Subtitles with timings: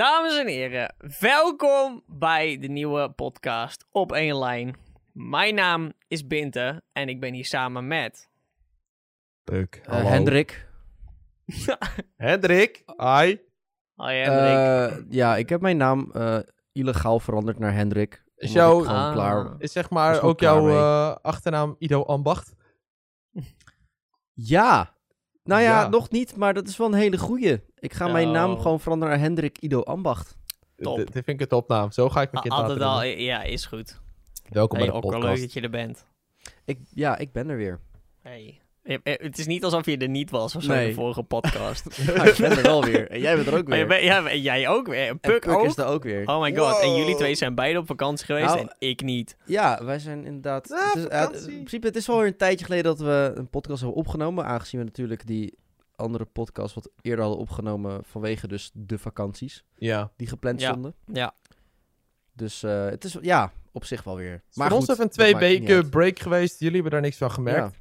[0.00, 4.76] Dames en heren, welkom bij de nieuwe podcast Op één Lijn.
[5.12, 8.28] Mijn naam is Binte en ik ben hier samen met...
[9.44, 10.68] Eh, Hendrik.
[12.16, 12.82] Hendrik.
[12.96, 13.36] Hi.
[13.94, 14.56] Hoi Hendrik.
[14.56, 16.38] Eh, ja, ik heb mijn naam eh,
[16.72, 18.24] illegaal veranderd naar Hendrik.
[18.36, 19.12] Is jouw- Ah.
[19.12, 19.54] klaar...
[19.58, 22.54] Is zeg maar ook jouw eh, achternaam Ido Ambacht?
[24.32, 24.94] Ja!
[25.44, 25.88] Nou ja, Ja.
[25.88, 27.60] nog niet, maar dat is wel een hele goeie.
[27.78, 28.60] Ik ga mijn naam Oh.
[28.62, 30.38] gewoon veranderen naar Hendrik Ido Ambacht.
[30.76, 30.96] Top.
[30.96, 31.90] Dit, dit vind ik een topnaam.
[31.92, 34.00] Zo ga ik mijn Ah, kind Altijd laten al, ja, is goed.
[34.48, 35.42] Welkom Hey, bij de ook wel leuk podcast.
[35.42, 36.04] dat je er bent.
[36.64, 37.80] Ik, ja, ik ben er weer.
[38.22, 38.60] Hey.
[38.82, 41.86] Eh, Het is niet alsof je er niet was of zo in de vorige podcast.
[42.06, 43.10] Ja, ik ben er wel weer.
[43.10, 44.04] En jij bent er ook Maar je weer.
[44.04, 45.02] ja, en jij ook weer.
[45.02, 45.64] En En Puk, ook.
[45.64, 46.26] is er ook weer.
[46.28, 49.36] Oh my god, en jullie twee zijn beide op vakantie geweest Nou, en ik niet.
[49.44, 50.68] Ja, wij zijn inderdaad...
[50.68, 53.32] Ja, het is, ja, in principe, het is wel weer een tijdje geleden dat we
[53.34, 54.44] een podcast hebben opgenomen.
[54.44, 55.58] Aangezien we natuurlijk die
[55.96, 60.10] andere podcast wat eerder hadden opgenomen vanwege dus de vakanties Ja.
[60.16, 60.68] die gepland Ja.
[60.70, 60.94] stonden.
[61.12, 61.34] Ja.
[62.32, 64.30] Dus eh, het is ja, op zich wel weer.
[64.30, 66.58] Maar Maar ons even een twee weken break geweest.
[66.58, 67.78] Jullie hebben daar niks van gemerkt.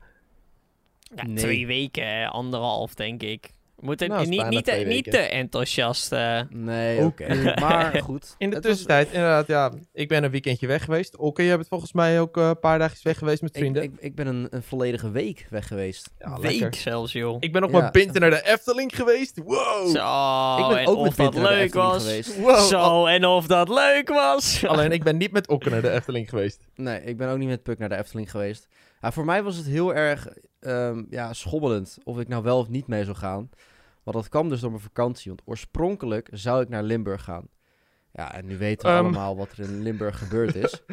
[1.16, 1.36] Ja, Nee.
[1.36, 3.50] Twee weken, anderhalf denk ik.
[3.76, 6.12] We moeten Nou, niet, niet, te, niet te enthousiast.
[6.12, 7.54] eh, Nee, Oké.
[7.62, 8.36] maar goed.
[8.38, 9.72] In de was- tussentijd, inderdaad, ja.
[9.94, 11.18] Ik ben een weekendje weg geweest.
[11.18, 13.84] Oké, je bent volgens mij ook eh, een paar dagjes weg geweest met vrienden.
[13.84, 16.10] ik, ik ben een, een volledige week weg geweest.
[16.20, 16.80] ja, week lekker.
[16.82, 17.38] zelfs, joh.
[17.40, 17.82] Ik ben nog Ja.
[17.82, 19.38] met Pinten naar de Efteling geweest.
[19.44, 19.88] Wow.
[19.96, 22.04] Zo, ik ben en ook of met dat Winter naar de leuk Efteling was.
[22.04, 22.40] geweest.
[22.40, 22.60] Wow.
[22.60, 24.64] Zo, en of dat leuk was.
[24.66, 26.68] Alleen ik ben niet met Okke naar de Efteling geweest.
[26.76, 28.68] Nee, ik ben ook niet met Puk naar de Efteling geweest.
[29.02, 30.28] Ja, voor mij was het heel erg
[30.60, 33.50] ehm, ja, schommelend of ik nou wel of niet mee zou gaan.
[34.04, 35.28] Want dat kwam dus door mijn vakantie.
[35.32, 37.48] Want oorspronkelijk zou ik naar Limburg gaan.
[38.14, 39.04] Ja, en nu weten we Ehm.
[39.04, 40.82] allemaal wat er in Limburg gebeurd is.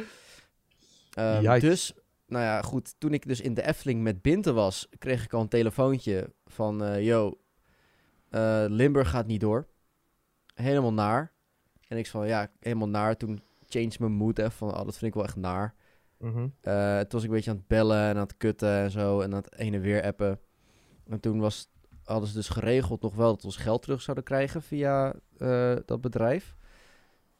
[1.40, 1.60] Yikes.
[1.60, 1.92] dus,
[2.26, 2.94] nou ja, goed.
[2.98, 6.84] Toen ik dus in de Efteling met Binte was, kreeg ik al een telefoontje van...
[6.84, 7.38] eh yo,
[8.30, 9.66] eh, Limburg gaat niet door.
[10.54, 11.32] Helemaal naar.
[11.88, 13.16] En ik van, ja, helemaal naar.
[13.16, 15.74] Toen changed mijn mood even van, oh, dat vind ik wel echt naar.
[16.18, 16.48] Mhm.
[16.60, 19.20] Eh, toen was ik een beetje aan het bellen en aan het kutten en zo.
[19.20, 20.40] En aan het heen en weer appen.
[21.08, 21.68] En toen was,
[22.04, 25.76] hadden ze dus geregeld nog wel dat we ons geld terug zouden krijgen via eh,
[25.84, 26.56] dat bedrijf.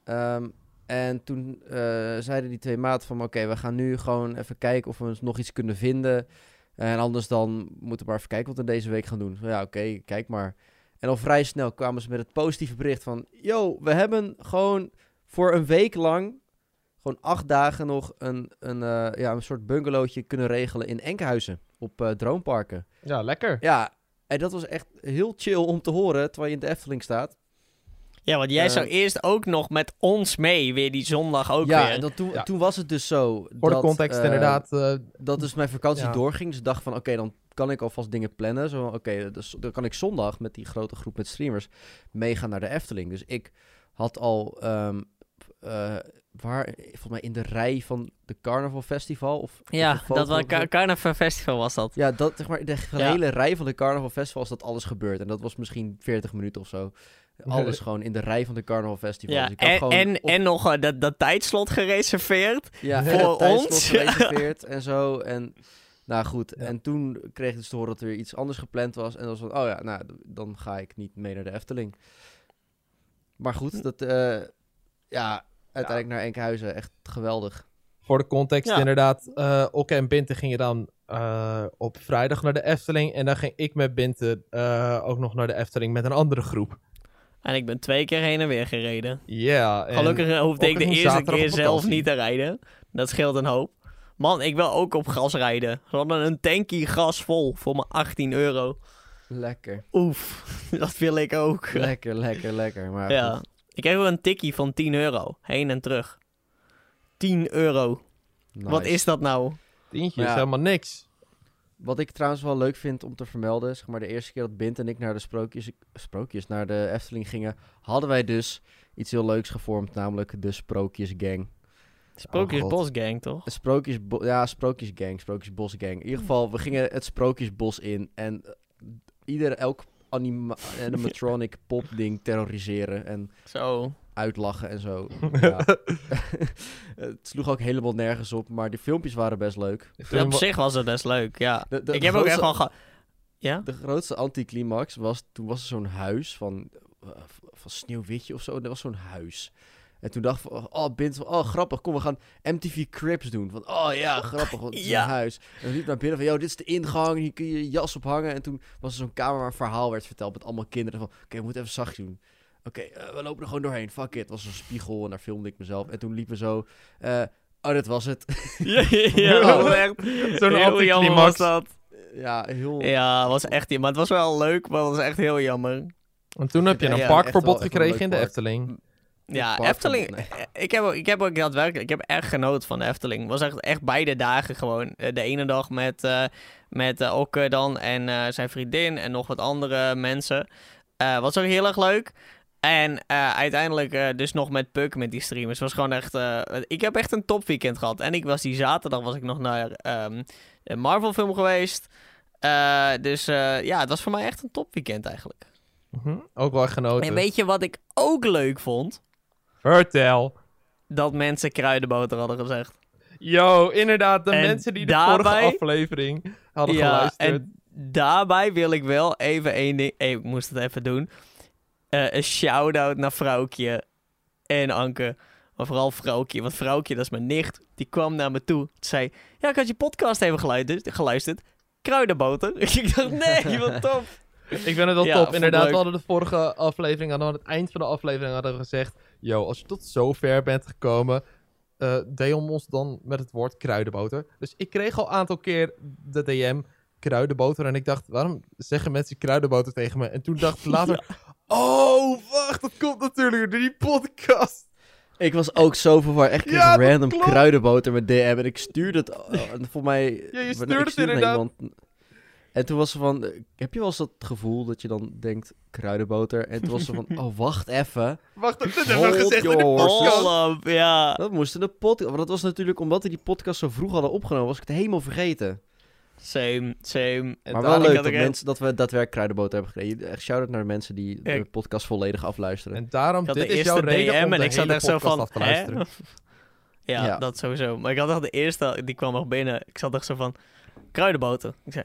[0.04, 0.48] Ehm,
[0.86, 3.22] en toen eh, zeiden die twee maten van...
[3.22, 6.26] Oké, we gaan nu gewoon even kijken of we nog iets kunnen vinden.
[6.74, 9.38] En anders dan moeten we maar even kijken wat we deze week gaan doen.
[9.40, 10.54] Ja, oké, kijk maar.
[10.98, 13.26] En al vrij snel kwamen ze met het positieve bericht van...
[13.30, 14.90] Yo, we hebben gewoon
[15.24, 16.34] voor een week lang
[17.06, 21.60] gewoon acht dagen nog een, een, eh, ja, een soort bungalowtje kunnen regelen in Enkhuizen
[21.78, 22.86] op eh, Droomparken.
[23.02, 23.56] Ja, lekker.
[23.60, 23.90] Ja,
[24.26, 27.36] en dat was echt heel chill om te horen terwijl je in de Efteling staat.
[28.22, 31.66] Ja, want jij Eh, zou eerst ook nog met ons mee, weer die zondag ook
[31.66, 31.94] ja, weer.
[31.94, 32.42] en dat, toen, Ja.
[32.42, 33.46] toen was het dus zo.
[33.60, 34.68] Voor dat, de context eh, inderdaad.
[35.18, 36.12] Dat dus mijn vakantie Ja.
[36.12, 36.48] doorging.
[36.50, 38.68] Dus ik dacht van oké, dan kan ik alvast dingen plannen.
[38.70, 41.68] Zo, oké, dus dan kan ik zondag met die grote groep met streamers
[42.10, 43.10] meegaan naar de Efteling.
[43.10, 43.52] Dus ik
[43.92, 45.00] had al, ehm,
[45.66, 45.96] eh,
[46.30, 49.40] waar, volgens mij in de rij van de Carnaval Festival.
[49.40, 50.44] Of, ja, dat was.
[50.46, 51.94] Car- Carnaval Festival was dat.
[51.94, 53.30] Ja, dat, zeg maar, de hele Ja.
[53.30, 55.20] rij van de Carnaval Festival is dat alles gebeurd.
[55.20, 56.92] En dat was misschien 40 minuten of zo.
[57.44, 59.34] Alles gewoon in de rij van de Carnaval Festival.
[59.36, 62.68] Ja, Dus en, en, op- en nog eh, dat, dat tijdslot gereserveerd.
[62.80, 63.88] ja, voor ons.
[63.88, 65.18] gereserveerd en zo.
[65.18, 65.52] En
[66.04, 69.14] nou goed, en toen kreeg ik dus te horen dat er iets anders gepland was.
[69.16, 71.94] En dat was van, oh ja, nou, dan ga ik niet mee naar de Efteling.
[73.36, 74.40] Maar goed, dat, eh,
[75.08, 75.44] ja,
[75.76, 77.66] uiteindelijk naar Enkhuizen, echt geweldig.
[78.00, 78.78] Voor de context Ja.
[78.78, 79.30] inderdaad.
[79.34, 83.12] eh Okke en Binte gingen dan eh, op vrijdag naar de Efteling.
[83.12, 86.40] En dan ging ik met Binte eh, ook nog naar de Efteling met een andere
[86.42, 86.78] groep.
[87.42, 89.20] En ik ben twee keer heen en weer gereden.
[89.24, 89.86] Ja.
[89.86, 92.58] en- Gelukkig hoefde ik de eerste keer zelf niet te rijden.
[92.92, 93.70] Dat scheelt een hoop.
[94.16, 95.80] Man, ik wil ook op gas rijden.
[95.84, 98.78] Hadden een tankie gas vol voor mijn 18 euro.
[99.28, 100.44] Lekker, Oef,
[100.78, 101.72] dat wil ik ook.
[101.72, 102.90] lekker, lekker, lekker.
[102.90, 103.34] Maar Ja.
[103.34, 105.38] goed, Ik kreeg ook een tikkie van 10 euro.
[105.40, 106.18] Heen en terug.
[107.16, 108.02] 10 euro.
[108.52, 109.52] Wat is dat nou?
[109.90, 110.28] Tientje Ja.
[110.28, 111.08] is helemaal niks.
[111.76, 114.56] Wat ik trouwens wel leuk vind om te vermelden, zeg maar de eerste keer dat
[114.56, 118.62] Bint en ik naar de sprookjes, sprookjes naar de Efteling gingen, hadden wij dus
[118.94, 121.48] iets heel leuks gevormd, namelijk de Sprookjesgang.
[122.14, 123.42] Sprookjesbosgang, toch?
[123.44, 126.00] Sprookjes, ja, Sprookjesgang, Sprookjesbosgang.
[126.00, 128.44] In ieder geval, we gingen het Sprookjesbos in en
[129.24, 133.92] ieder, elk anima animatronic pop ding terroriseren en Zo.
[134.12, 135.08] uitlachen en zo.
[135.40, 135.64] Ja.
[136.96, 139.90] het sloeg ook helemaal nergens op, maar de filmpjes waren best leuk.
[140.10, 141.66] Ja, op zich was het best leuk, ja.
[141.68, 142.70] De- de ik heb ook echt wel...
[143.38, 143.60] Ja?
[143.60, 146.68] De grootste anticlimax was, toen was er zo'n huis van,
[147.02, 147.08] eh,
[147.52, 148.52] van Sneeuwwitje of zo.
[148.52, 149.52] Dat was zo'n huis.
[150.00, 153.30] En toen dacht ik van, oh, Bint, van, oh, grappig, kom, we gaan MTV Cribs
[153.30, 153.50] doen.
[153.50, 155.02] Van, oh ja, grappig, want het is Ja.
[155.02, 155.36] een huis.
[155.60, 157.70] En we liepen naar binnen van, yo, dit is de ingang, hier kun je je
[157.70, 158.34] jas ophangen.
[158.34, 161.00] En toen was er zo'n kamer waar een verhaal werd verteld met allemaal kinderen.
[161.00, 162.20] Van, oké, we moeten even zacht doen.
[162.64, 163.90] oké, eh, we lopen er gewoon doorheen.
[163.90, 164.20] Fuck it.
[164.20, 165.88] Het was een spiegel en daar filmde ik mezelf.
[165.88, 166.66] En toen liepen we zo...
[166.98, 167.22] eh,
[167.62, 168.24] oh, dat was het.
[168.58, 168.84] ja,
[169.14, 169.92] ja,
[170.38, 171.36] Zo'n heel jammer was anticlimax.
[171.38, 171.66] dat.
[172.14, 172.82] ja, heel...
[172.82, 173.78] Ja, het was echt...
[173.78, 175.86] Maar het was wel leuk, maar het was echt heel jammer.
[176.38, 178.80] En toen heb je Ja, een ja, parkverbod gekregen in de Efteling.
[179.26, 180.06] Ja, Efteling.
[180.06, 180.26] van- nee.
[180.52, 181.82] eh, Ik heb, ook- ik heb ook daadwerkelijk.
[181.82, 183.20] Ik heb echt genoten van de Efteling.
[183.20, 184.88] Het was echt, echt beide dagen gewoon.
[184.96, 186.24] Eh, De ene dag met, eh
[186.68, 190.46] met eh, Okke dan en eh, zijn vriendin en nog wat andere mensen.
[190.96, 192.12] Eh, was ook heel erg leuk.
[192.60, 195.58] En eh, uiteindelijk eh, dus nog met Puk met die streamers.
[195.60, 196.14] Het was gewoon echt...
[196.14, 198.00] eh, ik heb echt een topweekend gehad.
[198.00, 200.22] En ik was die zaterdag was ik nog naar ehm,
[200.64, 201.86] een Marvel film geweest.
[202.38, 205.44] Eh, dus eh, ja, het was voor mij echt een topweekend eigenlijk.
[205.90, 207.08] Mhm, Ook wel genoten.
[207.08, 209.02] En weet je wat ik ook leuk vond?
[209.72, 210.36] Vertel.
[210.88, 212.72] Dat mensen kruidenboter hadden gezegd.
[213.18, 217.30] Yo, inderdaad, de En mensen die de daarbij- vorige aflevering hadden Ja, geluisterd.
[217.30, 219.92] en daarbij wil ik wel even één ding...
[219.98, 221.10] Hey, ik moest het even doen.
[221.88, 223.84] Eh, een shout-out naar Vrouwtje
[224.46, 225.16] en Anke.
[225.56, 227.60] Maar vooral Vrouwtje, want Vrouwtje, dat is mijn nicht.
[227.74, 228.68] Die kwam naar me toe.
[228.80, 230.94] Ze zei, ja, ik had je podcast even geluisterd.
[230.94, 231.40] geluisterd.
[231.82, 232.60] Kruidenboter.
[232.60, 233.10] ik dacht,
[233.44, 234.02] nee, wat top.
[234.48, 235.34] Ik vind het wel Ja, top.
[235.34, 238.98] Inderdaad, we hadden de vorige aflevering, aan het eind van de aflevering hadden we gezegd...
[239.26, 241.22] Yo, als je tot zover bent gekomen,
[241.76, 244.26] eh DM ons dan met het woord kruidenboter.
[244.38, 245.74] Dus ik kreeg al een aantal keer
[246.04, 246.60] de DM
[246.98, 247.66] kruidenboter.
[247.66, 250.06] En ik dacht, waarom zeggen mensen kruidenboter tegen me?
[250.06, 251.06] En toen dacht ik later,
[251.46, 254.68] oh, wacht, dat komt natuurlijk door die podcast.
[255.18, 256.30] Ik was ook zo verward.
[256.30, 257.24] Echt Ja, random klopt.
[257.24, 258.34] kruidenboter met DM.
[258.38, 259.16] En ik stuurde het...
[259.16, 260.28] oh, en voor mij...
[260.30, 261.32] Ja, je stuurde het inderdaad.
[261.32, 261.52] iemand.
[262.56, 263.24] En toen was ze van...
[263.24, 265.52] eh, Heb je wel eens dat gevoel dat je dan denkt...
[265.70, 266.48] Kruidenboter?
[266.48, 267.06] En toen was ze van...
[267.20, 268.20] Oh, wacht even.
[268.34, 270.66] Wacht, dat hebben we gezegd in de podcast.
[270.66, 271.14] Ja.
[271.14, 272.08] Dat moest in de podcast...
[272.08, 274.46] Maar dat was natuurlijk omdat we die podcast zo vroeg hadden opgenomen.
[274.46, 275.60] Was ik het helemaal vergeten.
[276.20, 277.36] Same, same.
[277.42, 280.08] En maar wel ik leuk dat, mensen, dat we daadwerkelijk kruidenboter hebben gekregen.
[280.12, 282.76] Echt shout-out naar de mensen die de podcast volledig afluisteren.
[282.76, 284.74] En daarom, dit de is jouw eerste reden DM om de en ik zat hele
[284.74, 285.86] echt zo podcast van, af te luisteren.
[286.84, 287.18] Ja, Ja.
[287.18, 287.78] dat sowieso.
[287.78, 289.62] Maar ik had echt de eerste, die kwam nog binnen.
[289.66, 290.34] Ik zat echt zo van,
[290.92, 291.54] kruidenboter.
[291.64, 291.84] Ik zei,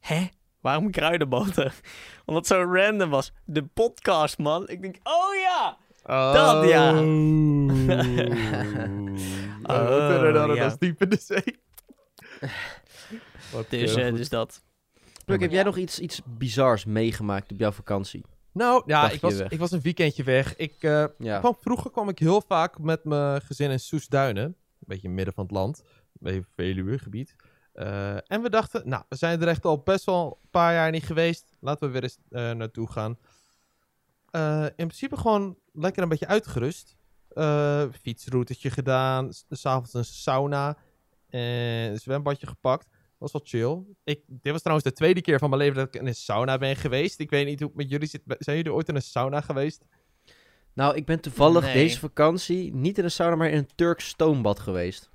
[0.00, 0.26] hè?
[0.60, 1.74] Waarom kruidenboter?
[2.26, 3.32] Omdat het zo random was.
[3.44, 4.68] De podcast, man.
[4.68, 5.76] Ik denk, oh ja!
[6.32, 6.92] Dat, ja.
[6.92, 7.00] Oh,
[9.62, 10.66] Oh, dat ja.
[10.66, 11.58] is diep in de zee.
[13.52, 14.62] Wat Dus, eh, dus dat.
[15.24, 18.24] Pluk, heb jij nog iets, iets bizars meegemaakt op jouw vakantie?
[18.52, 19.48] Nou, ja, ik was, weg.
[19.50, 20.56] ik was een weekendje weg.
[20.56, 21.38] Ik, eh, Ja.
[21.38, 24.44] kwam, vroeger kwam ik heel vaak met mijn gezin in Soesduinen.
[24.44, 25.82] Een beetje in het midden van het land.
[25.84, 27.34] Een beetje Veluwe gebied.
[27.76, 30.90] Eh, en we dachten, nou, we zijn er echt al best wel een paar jaar
[30.90, 31.56] niet geweest.
[31.60, 33.18] Laten we weer eens eh, naartoe gaan.
[34.30, 36.96] Eh, in principe gewoon lekker een beetje uitgerust.
[37.28, 39.32] Eh fietsroutetje gedaan.
[39.32, 40.76] s- S'avonds een sauna.
[41.28, 41.40] En
[41.90, 42.88] een zwembadje gepakt.
[43.18, 43.78] Was wel chill.
[44.04, 46.58] Ik, dit was trouwens de tweede keer van mijn leven dat ik in een sauna
[46.58, 47.18] ben geweest.
[47.20, 48.22] Ik weet niet hoe het met jullie zit.
[48.38, 49.84] Zijn jullie ooit in een sauna geweest?
[50.72, 51.72] Nou, ik ben toevallig Nee.
[51.74, 55.10] deze vakantie niet in een sauna, maar in een Turks stoombad geweest.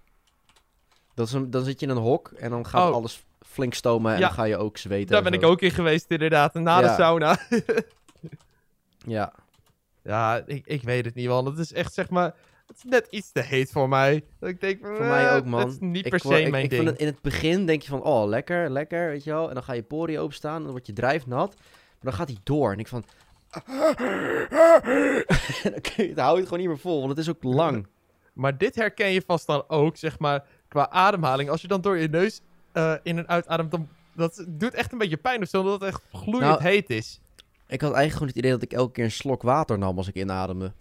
[1.16, 2.96] Dat is een, dan zit je in een hok en dan gaat Oh.
[2.96, 4.26] alles flink stomen en Ja.
[4.26, 5.08] dan ga je ook zweten.
[5.08, 6.54] Daar en ben ik ook in geweest, inderdaad.
[6.54, 6.88] Na Ja.
[6.88, 7.38] de sauna.
[9.06, 9.34] Ja.
[10.04, 11.46] ja, ik, ik weet het niet, man.
[11.46, 12.34] Het is echt, zeg maar...
[12.68, 14.24] Het is net iets te heet voor mij.
[14.40, 15.60] Dat ik denk, Voor mij ook, man.
[15.60, 16.82] Het is niet Ik per se ik, mijn ik ding.
[16.84, 19.48] vind het, in het begin denk je van, oh, lekker, lekker, weet je wel.
[19.48, 21.54] En dan ga je poriën openstaan en dan word je drijfnat.
[21.58, 23.04] Maar dan gaat hij door en ik van...
[26.16, 27.88] dan hou je het gewoon niet meer vol, want het is ook lang.
[28.34, 31.50] Maar dit herken je vast dan ook, zeg maar, qua ademhaling.
[31.50, 33.88] Als je dan door je neus eh, in en uitademt, dan...
[34.16, 37.20] Dat doet echt een beetje pijn of zo, omdat het echt gloeiend Nou, heet is.
[37.68, 40.08] Ik had eigenlijk gewoon het idee dat ik elke keer een slok water nam als
[40.08, 40.72] ik inademde.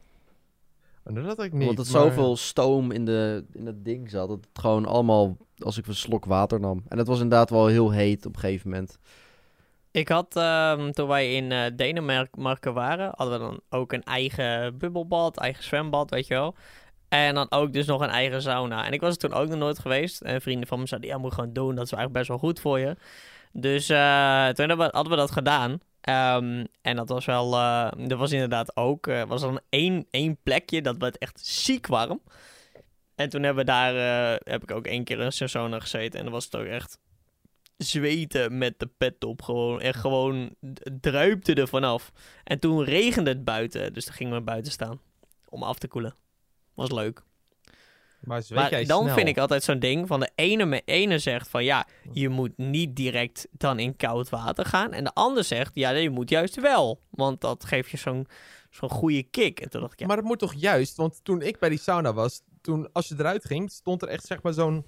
[1.02, 1.66] En dat had ik niet.
[1.66, 4.28] Want het maar- zoveel stoom in, de, in het ding zat.
[4.28, 6.82] Dat het gewoon allemaal als ik een slok water nam.
[6.88, 8.99] En het was inderdaad wel heel heet op een gegeven moment.
[9.90, 14.78] Ik had, ehm, toen wij in eh, Denemarken waren, hadden we dan ook een eigen
[14.78, 16.54] bubbelbad, eigen zwembad, weet je wel.
[17.10, 18.86] En dan ook dus nog een eigen sauna.
[18.86, 20.20] En ik was er toen ook nog nooit geweest.
[20.20, 21.74] En vrienden van me zeiden, ja, moet je gewoon doen.
[21.74, 22.96] Dat is eigenlijk best wel goed voor je.
[23.52, 25.80] Dus eh, toen hadden we dat gedaan.
[26.00, 30.38] Ehm, en dat was wel, eh dat was inderdaad ook, eh, was dan één, één
[30.42, 32.20] plekje, dat werd echt ziek warm.
[33.14, 33.94] En toen hebben we daar,
[34.44, 36.18] heb ik ook één keer in sauna gezeten.
[36.18, 36.98] En dan was het ook echt
[37.76, 39.42] zweten met de pet op.
[39.42, 40.54] Gewoon, en gewoon
[41.00, 42.12] druipte er vanaf.
[42.44, 43.92] En toen regende het buiten.
[43.92, 45.00] Dus toen gingen we buiten staan.
[45.48, 46.14] Om af te koelen.
[46.80, 47.22] Was leuk.
[48.50, 49.14] Maar, jij dan snel?
[49.14, 52.56] vind ik altijd zo'n ding van de ene, me- ene zegt van ja, je moet
[52.56, 54.92] niet direct dan in koud water gaan.
[54.92, 57.00] En de ander zegt ja, je moet juist wel.
[57.10, 58.26] Want dat geeft je zo'n
[58.70, 59.60] zo'n goede kick.
[59.60, 61.78] En toen dacht ik ja, Maar dat moet toch juist, want toen ik bij die
[61.78, 64.87] sauna was, toen als je eruit ging, stond er echt zeg maar zo'n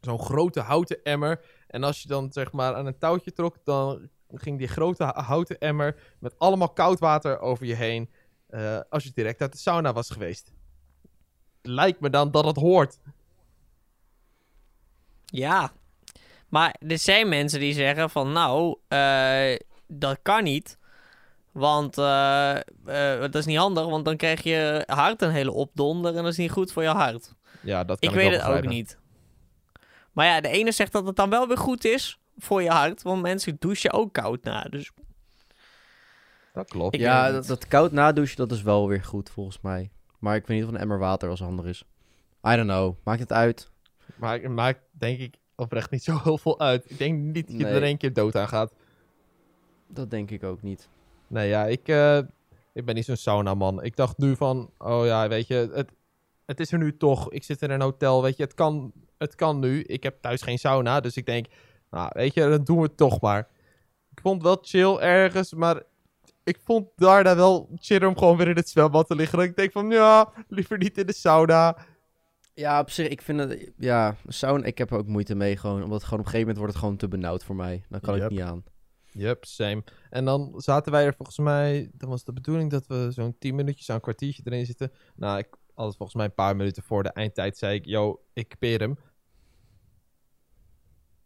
[0.00, 1.44] zo'n grote houten emmer.
[1.66, 5.58] En als je dan zeg maar aan een touwtje trok, dan ging die grote houten
[5.58, 8.10] emmer met allemaal koud water over je heen.
[8.46, 10.52] eh, als je direct uit de sauna was geweest.
[11.66, 12.98] Lijkt me dan dat het hoort.
[15.24, 15.72] Ja.
[16.48, 19.56] Maar er zijn mensen die zeggen van nou, eh,
[19.86, 20.78] dat kan niet.
[21.52, 26.16] Want eh, eh, dat is niet handig, want dan krijg je hart een hele opdonder
[26.16, 27.34] en dat is niet goed voor je hart.
[27.62, 28.98] Ja, dat kan Ik ik, weet wel het ook niet.
[30.12, 33.02] Maar ja, de ene zegt dat het dan wel weer goed is voor je hart,
[33.02, 34.62] want mensen douchen ook koud na.
[34.62, 34.90] Dus
[36.52, 36.94] Dat klopt.
[36.94, 39.90] Ik ja, dat, dat koud nadouchen, dat is wel weer goed volgens mij.
[40.18, 41.84] Maar ik weet niet of een emmer water als handig is.
[42.48, 42.96] I don't know.
[43.04, 43.70] Maakt het uit?
[44.16, 46.90] Maar het maakt denk ik oprecht niet zo heel veel uit.
[46.90, 47.72] Ik denk niet dat je Nee.
[47.72, 48.72] er één keer dood aan gaat.
[49.86, 50.88] Dat denk ik ook niet.
[51.26, 52.18] Nee, ja, ik, eh,
[52.72, 53.82] ik ben niet zo'n sauna-man.
[53.82, 55.90] Ik dacht nu van, oh ja, weet je, het,
[56.44, 57.32] het is er nu toch.
[57.32, 59.82] Ik zit in een hotel, weet je, het kan, het kan nu.
[59.82, 61.46] Ik heb thuis geen sauna, dus ik denk,
[61.90, 63.48] nou, weet je, dan doen we het toch maar.
[64.10, 65.82] Ik vond het wel chill ergens, maar
[66.46, 69.38] ik vond daarna wel chill om gewoon weer in het zwembad te liggen.
[69.38, 71.76] Dat ik denk van, ja, liever niet in de sauna.
[72.54, 73.70] Ja, op zich, ik vind het...
[73.76, 75.82] Ja, sauna, ik heb er ook moeite mee gewoon.
[75.82, 77.84] Omdat gewoon op een gegeven moment wordt het gewoon te benauwd voor mij.
[77.88, 78.24] Dan kan Yep.
[78.24, 78.64] ik niet aan.
[79.12, 79.84] Yep, same.
[80.10, 83.54] En dan zaten wij er volgens mij, dan was de bedoeling dat we zo'n 10
[83.54, 84.92] minuutjes aan een kwartiertje erin zitten.
[85.16, 88.20] Nou, ik had het volgens mij een paar minuten voor de eindtijd, zei ik, yo,
[88.32, 88.98] ik peer hem.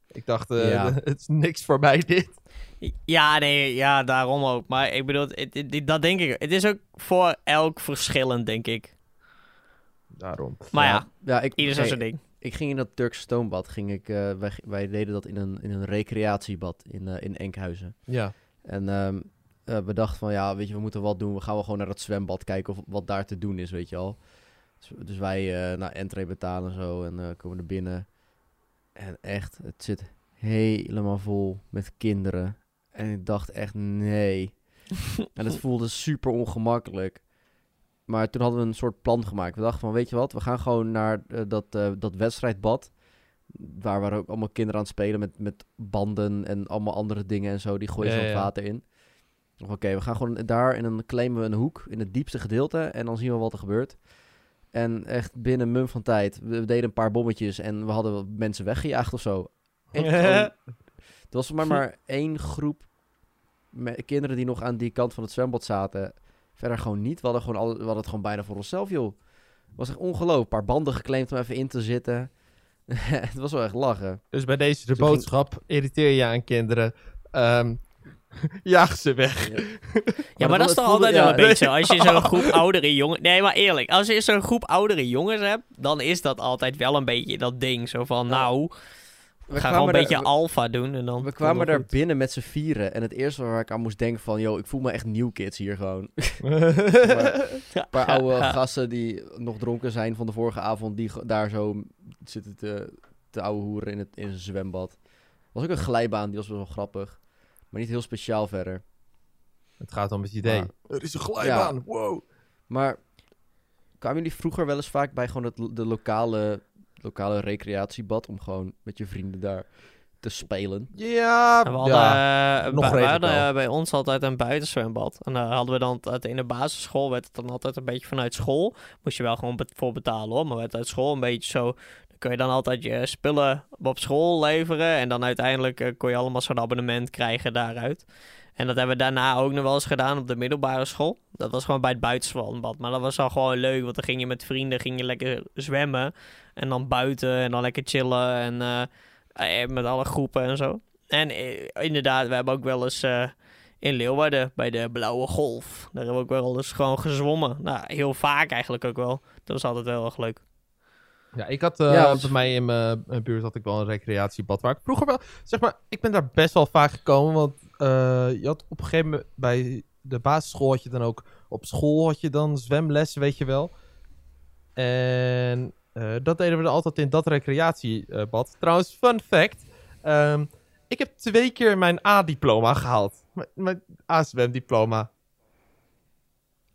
[0.06, 0.92] Ik dacht, eh, Ja.
[1.04, 2.28] het is niks voor mij dit.
[3.04, 4.68] Ja, nee, ja, daarom ook.
[4.68, 6.36] Maar ik bedoel, het, het- het- dat denk ik.
[6.38, 8.96] Het is ook voor elk verschillend, denk ik.
[10.06, 10.56] Daarom.
[10.70, 12.18] Maar ja, ja ik, ieder zijn ding.
[12.38, 13.68] ik ging in dat Turkse stoombad.
[13.68, 17.36] Ging ik, eh, wij, wij deden dat in een, in een recreatiebad in, eh, in
[17.36, 17.94] Enkhuizen.
[18.04, 18.32] Ja.
[18.62, 19.20] En ehm,
[19.64, 21.34] eh, we dachten van, ja, weet je, we moeten wat doen.
[21.34, 23.88] We gaan wel gewoon naar dat zwembad kijken of wat daar te doen is, weet
[23.88, 24.18] je al.
[24.78, 28.06] Dus, dus wij uh, naar entree betalen en zo en eh, komen er binnen.
[28.92, 32.56] En echt, het zit helemaal vol met kinderen.
[32.90, 34.52] En ik dacht echt, nee.
[35.34, 37.20] en het voelde super ongemakkelijk.
[38.04, 39.54] Maar toen hadden we een soort plan gemaakt.
[39.54, 42.90] We dachten van, weet je wat, we gaan gewoon naar eh, dat, eh, dat wedstrijdbad.
[43.80, 47.52] Waar waren ook allemaal kinderen aan het spelen met, met banden en allemaal andere dingen
[47.52, 47.78] en zo.
[47.78, 48.34] Die gooien Ja, het ja.
[48.34, 48.84] water in.
[49.68, 52.78] Oké, we gaan gewoon daar en dan claimen we een hoek in het diepste gedeelte.
[52.78, 53.96] En dan zien we wat er gebeurt.
[54.70, 56.38] En echt binnen een mum van tijd.
[56.42, 59.50] We deden een paar bommetjes en we hadden mensen weggejaagd of zo.
[61.30, 62.86] er was voor mij maar één groep
[63.70, 66.12] me- kinderen die nog aan die kant van het zwembad zaten.
[66.54, 67.20] Verder gewoon niet.
[67.20, 69.06] We hadden, gewoon al, we hadden het gewoon bijna voor onszelf, joh.
[69.66, 70.42] Het was echt ongelooflijk.
[70.42, 72.30] Een paar banden geclaimd om even in te zitten.
[73.26, 74.22] het was wel echt lachen.
[74.30, 76.94] Dus bij deze de ging- boodschap, irriteer je aan kinderen.
[77.30, 77.74] Ehm
[78.62, 79.48] jaag ze weg.
[80.36, 81.46] Ja, maar, dat is toch altijd ja, wel een nee.
[81.46, 81.70] beetje zo.
[81.70, 83.20] Als je zo'n groep oudere jongens...
[83.20, 83.90] Nee, maar eerlijk.
[83.90, 85.64] Als je zo'n groep oudere jongens hebt...
[85.68, 87.88] dan is dat altijd wel een beetje dat ding.
[87.88, 88.32] Zo van, Ja.
[88.32, 88.70] nou...
[89.50, 91.22] We ga gewoon een beetje we- alfa doen en dan...
[91.22, 91.90] We kwamen daar goed.
[91.90, 92.94] binnen met z'n vieren.
[92.94, 94.40] En het eerste waar ik aan moest denken van...
[94.40, 96.08] Yo, ik voel me echt new kids hier gewoon.
[96.42, 100.96] Een paar oude gasten die nog dronken zijn van de vorige avond...
[100.96, 101.82] die daar zo
[102.24, 102.92] zitten te,
[103.30, 104.98] te ouwe hoeren in, het, in zijn zwembad.
[105.52, 107.20] was ook een glijbaan, die was best wel grappig.
[107.68, 108.82] Maar niet heel speciaal verder.
[109.78, 110.58] Het gaat om het idee.
[110.58, 112.20] Maar- er is een glijbaan, wow.
[112.66, 112.98] Maar
[113.98, 116.62] kwamen jullie vroeger wel eens vaak bij gewoon het, de lokale,
[117.02, 118.26] lokale recreatiebad...
[118.28, 119.64] om gewoon met je vrienden daar
[120.20, 120.88] te spelen?
[120.94, 122.64] Ja, En we hadden, ja.
[122.66, 123.48] eh, nog bij- we redelijk hadden wel.
[123.48, 125.18] eh, bij ons altijd een buitenzwembad.
[125.22, 128.06] En daar hadden we dan het in de basisschool werd het dan altijd een beetje
[128.06, 128.74] vanuit school.
[129.02, 130.46] Moest je wel gewoon bet- voor betalen hoor.
[130.46, 131.62] Maar werd uit school een beetje zo.
[132.08, 134.96] Dan kun je dan altijd je spullen op school leveren.
[134.96, 138.04] En dan uiteindelijk eh, kon je allemaal zo'n abonnement krijgen daaruit.
[138.54, 141.18] En dat hebben we daarna ook nog wel eens gedaan op de middelbare school.
[141.32, 142.78] Dat was gewoon bij het buitenzwembad.
[142.78, 143.82] Maar dat was al gewoon leuk.
[143.82, 146.14] Want dan ging je met vrienden ging je lekker zwemmen.
[146.54, 148.34] En dan buiten en dan lekker chillen.
[148.34, 150.80] En eh, eh, met alle groepen en zo.
[151.10, 153.28] En eh, inderdaad, we hebben ook wel eens eh,
[153.78, 155.88] in Leeuwarden bij de Blauwe Golf.
[155.92, 157.56] Daar hebben we ook wel eens gewoon gezwommen.
[157.60, 159.20] Nou, heel vaak eigenlijk ook wel.
[159.44, 160.40] Dat was altijd wel erg leuk.
[161.36, 164.60] Ja, ik had eh, Ja, bij mij in mijn buurt had ik wel een recreatiebad
[164.60, 167.52] waar ik vroeger wel, zeg maar, ik ben daar best wel vaak gekomen, want
[167.86, 172.06] je had op een gegeven moment bij de basisschool had je dan ook op school
[172.06, 173.72] had je dan zwemles, weet je wel.
[174.72, 178.56] En eh, dat deden we dan altijd in dat recreatiebad.
[178.58, 179.64] Trouwens, fun fact,
[180.02, 180.44] ehm,
[180.88, 183.24] ik heb twee keer mijn A-diploma gehaald.
[183.32, 185.10] Mijn, mijn A-zwemdiploma.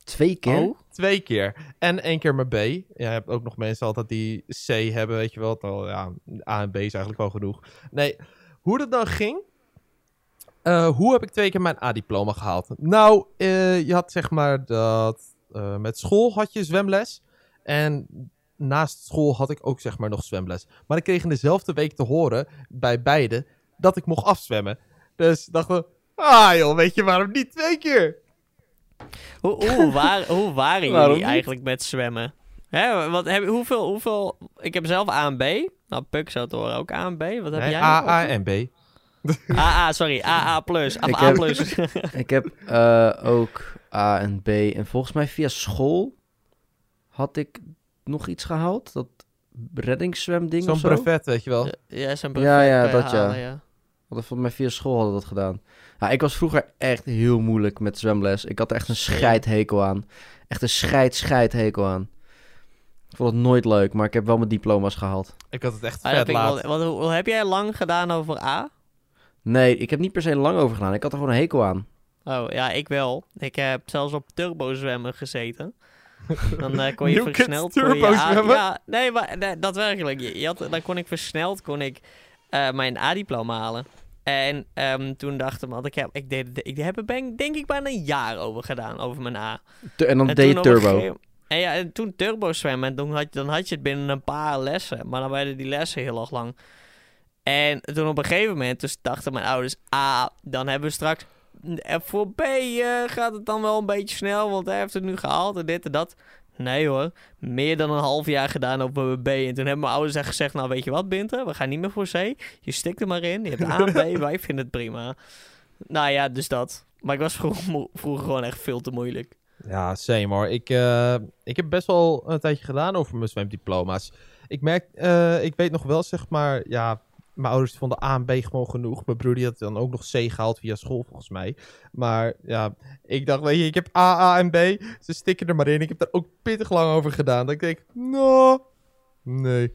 [0.04, 0.60] Twee keer?
[0.60, 0.80] Oh?
[0.92, 1.74] Twee keer.
[1.80, 2.54] En één keer mijn B.
[2.54, 5.88] Ja, je hebt ook nog mensen altijd die C hebben, weet je wel.
[5.88, 6.12] Ja,
[6.50, 7.60] A en B is eigenlijk wel genoeg.
[7.92, 8.16] Nee,
[8.62, 9.42] hoe dat dan ging...
[10.66, 12.68] eh, hoe heb ik twee keer mijn A-diploma gehaald?
[12.78, 15.22] Nou, eh, je had zeg maar dat...
[15.52, 17.22] eh, met school had je zwemles.
[17.64, 18.08] En
[18.56, 20.68] naast school had ik ook zeg maar nog zwemles.
[20.88, 23.46] Maar ik kreeg in dezelfde week te horen, bij beide,
[23.78, 24.80] dat ik mocht afzwemmen.
[25.16, 28.18] Dus dachten we, Ah joh, weet je waarom niet twee keer?
[29.42, 32.34] Hoe, hoe, waar, hoe waren jullie eigenlijk met zwemmen?
[32.70, 34.38] Hè, wat, heb, hoeveel, hoeveel...
[34.58, 35.70] Ik heb zelf A en B.
[35.88, 37.20] Nou, Puk zou het horen ook A en B.
[37.22, 37.82] Wat heb Nee, jij?
[37.82, 38.08] A?
[38.10, 38.50] A en B.
[39.56, 40.22] AA, sorry.
[40.22, 40.98] AA plus.
[40.98, 41.74] Of Ik A heb- plus.
[42.24, 44.48] Ik heb eh, ook A en B.
[44.48, 46.16] En volgens mij via school
[47.08, 47.60] had ik
[48.04, 48.94] nog iets gehaald.
[48.94, 49.08] Dat
[49.74, 50.88] reddingszwemding Zo'n of zo.
[50.88, 51.66] brevet, weet je wel.
[51.88, 53.18] ja, Ja, ja, brevet dat ja.
[53.18, 53.60] halen, ja.
[54.08, 55.62] Hadden volgens mij via school hadden we dat gedaan.
[56.00, 58.46] Ja, ik was vroeger echt heel moeilijk met zwemles.
[58.46, 60.06] Ik had er echt een scheidhekel aan.
[60.48, 62.10] Echt een scheid, scheidhekel aan.
[63.10, 65.36] Ik vond het nooit leuk, maar ik heb wel mijn diploma's gehaald.
[65.50, 66.62] Ik had het echt Ah, dat vet ik laat.
[66.62, 68.70] wel- wat, hoe, hoe heb jij lang gedaan over A?
[69.46, 70.94] Nee, ik heb niet per se lang over gedaan.
[70.94, 71.88] Ik had er gewoon een hekel aan.
[72.24, 73.24] Oh, ja, ik wel.
[73.38, 75.74] Ik heb zelfs op turbo zwemmen gezeten.
[76.60, 77.74] Dan eh, kon je versneld...
[77.74, 78.56] kon je turbo A- zwemmen?
[78.56, 80.20] Ja, nee, maar nee, daadwerkelijk.
[80.20, 82.00] Je, je had, dan kon ik versneld kon ik,
[82.50, 83.86] eh, mijn A-diploma halen.
[84.24, 87.56] En ehm, toen dacht ik, want ik heb, ik, deed, ik heb er ben, denk
[87.56, 89.62] ik bijna een jaar over gedaan, over mijn A.
[89.96, 91.18] Tu- en dan En deed je turbo.
[91.48, 94.24] En ja, en toen turbo zwemmen, en toen had, dan had je het binnen een
[94.24, 95.10] paar lessen.
[95.10, 96.56] Maar dan werden die lessen heel erg lang.
[97.46, 99.76] En toen op een gegeven moment, dus dachten mijn ouders...
[99.90, 101.26] Ah, dan hebben we straks...
[101.76, 105.04] eh, Voor B eh, gaat het dan wel een beetje snel, want hij heeft het
[105.04, 106.16] nu gehaald en dit en dat.
[106.58, 109.28] Nee hoor, meer dan een half jaar gedaan op mijn B.
[109.28, 111.80] En toen hebben mijn ouders echt gezegd, nou weet je wat Binter, we gaan niet
[111.80, 112.34] meer voor C.
[112.62, 115.16] Je stikt er maar in, je hebt A en B, wij vinden het prima.
[115.88, 116.86] Nou ja, dus dat.
[117.00, 119.34] Maar ik was vroeger, vroeger gewoon echt veel te moeilijk.
[119.68, 120.48] Ja, same hoor.
[120.48, 124.12] Ik, eh, ik heb best wel een tijdje gedaan over mijn zwemdiploma's.
[124.48, 127.02] Ik merk, eh, ik weet nog wel, zeg maar, ja,
[127.36, 129.06] mijn ouders vonden A en B gewoon genoeg.
[129.06, 131.56] Mijn broer die had dan ook nog C gehaald via school, volgens mij.
[131.92, 132.76] Maar ja,
[133.06, 134.56] ik dacht, weet je, ik heb A, A en B.
[135.00, 135.82] Ze stikken er maar in.
[135.82, 137.46] Ik heb daar ook pittig lang over gedaan.
[137.46, 138.60] Dat ik denk, nou,
[139.22, 139.74] nee.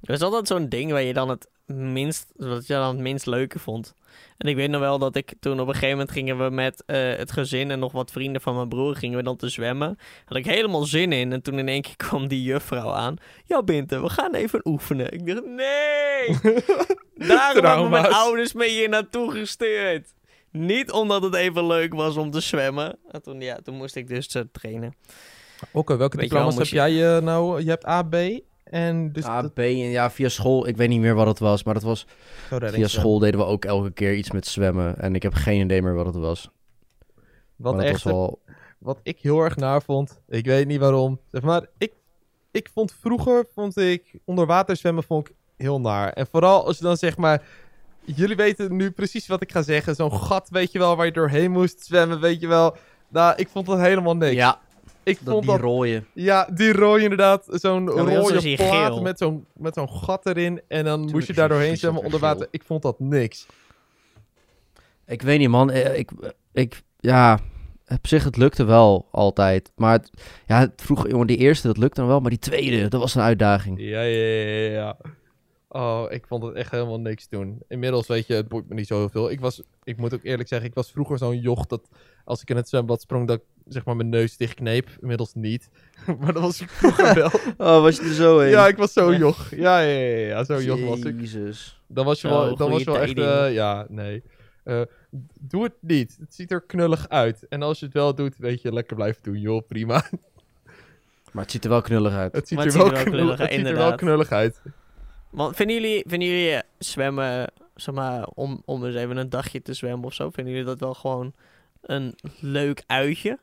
[0.00, 3.26] Er is altijd zo'n ding waar je dan het minst, wat je dan het minst
[3.26, 3.94] leuke vond.
[4.38, 6.82] En ik weet nog wel dat ik toen op een gegeven moment gingen we met
[6.86, 9.98] eh, het gezin en nog wat vrienden van mijn broer gingen we dan te zwemmen.
[10.24, 13.16] Had ik helemaal zin in en toen in één keer kwam die juffrouw aan.
[13.44, 15.12] Ja Binte, we gaan even oefenen.
[15.12, 16.38] Ik dacht nee!
[17.28, 20.08] Daarom hebben mijn ouders me hier naartoe gestuurd.
[20.50, 22.98] Niet omdat het even leuk was om te zwemmen.
[23.10, 24.94] En toen, ja, toen moest ik dus eh, trainen.
[25.72, 27.62] Oké, welke Weet diploma's heb je- jij eh, nou?
[27.62, 28.14] Je hebt A, B
[28.70, 30.66] en dus A, dat- B en ja, via school.
[30.66, 32.06] Ik weet niet meer wat het was, maar dat was...
[32.48, 34.98] Via school deden we ook elke keer iets met zwemmen.
[34.98, 36.50] En ik heb geen idee meer wat het was.
[37.56, 38.40] Wat maar echt was wel...
[38.78, 40.20] wat ik heel erg naar vond.
[40.28, 41.20] Ik weet niet waarom.
[41.32, 41.92] Zeg maar, ik,
[42.50, 46.12] ik vond vroeger, vond ik, onder water zwemmen vond ik heel naar.
[46.12, 47.42] En vooral als je dan zeg maar,
[48.04, 49.94] jullie weten nu precies wat ik ga zeggen.
[49.94, 52.76] Zo'n gat, weet je wel, waar je doorheen moest zwemmen, weet je wel.
[53.08, 54.34] Nou, ik vond dat helemaal niks.
[54.34, 54.60] Ja,
[55.08, 56.06] ik dat, vond die dat, rooien.
[56.14, 57.44] ja, die rooi inderdaad.
[57.48, 59.02] Zo'n rode plaat geel.
[59.02, 60.60] met zo'n, met zo'n gat erin.
[60.68, 62.48] En dan moest je daar doorheen zwemmen onder water.
[62.50, 63.46] Ik vond dat niks.
[65.06, 65.70] Ik weet niet, man.
[65.70, 66.10] Eh, Ik,
[66.52, 67.38] ik, ja,
[67.88, 69.72] op zich, het lukte wel altijd.
[69.76, 70.10] Maar het,
[70.46, 72.20] ja, het- vroeger, jongen, die eerste, dat lukte dan wel.
[72.20, 73.80] Maar die tweede, dat was een uitdaging.
[73.80, 74.96] Ja, ja, ja, ja.
[75.70, 77.58] Oh, ik vond het echt helemaal niks doen.
[77.68, 79.30] Inmiddels, weet je, het boeit me niet zo heel veel.
[79.30, 81.88] Ik was, ik moet ook eerlijk zeggen, ik was vroeger zo'n joch dat
[82.28, 84.88] als ik in het zwembad sprong, dat ik zeg maar mijn neus dichtkneep.
[85.00, 85.68] Inmiddels niet.
[86.20, 87.30] maar dat was ik vroeger wel.
[87.56, 88.50] Oh, was je er zo heen?
[88.50, 89.18] ja, ik was zo Ja.
[89.18, 89.50] joch.
[89.50, 91.20] Ja, ja, ja, ja, zo joch was ik.
[91.20, 91.80] Jezus.
[91.86, 94.22] Dan was je Zo, wel, dan was je wel echt, eh, ja, nee.
[94.64, 94.80] Eh,
[95.40, 96.16] doe het niet.
[96.20, 97.46] Het ziet er knullig uit.
[97.48, 100.02] En als je het wel doet, weet je, lekker blijven doen, joh, prima.
[101.32, 102.32] Maar het ziet er wel knullig uit.
[102.32, 103.94] het ziet er het wel, ziet er wel knullig, knullig het uit, ziet er wel
[103.94, 104.62] knullig uit.
[105.30, 109.62] Want vinden jullie, vinden jullie eh, zwemmen, zeg maar, om, om eens even een dagje
[109.62, 111.32] te zwemmen of zo, vinden jullie dat wel gewoon
[111.82, 113.38] een leuk uitje?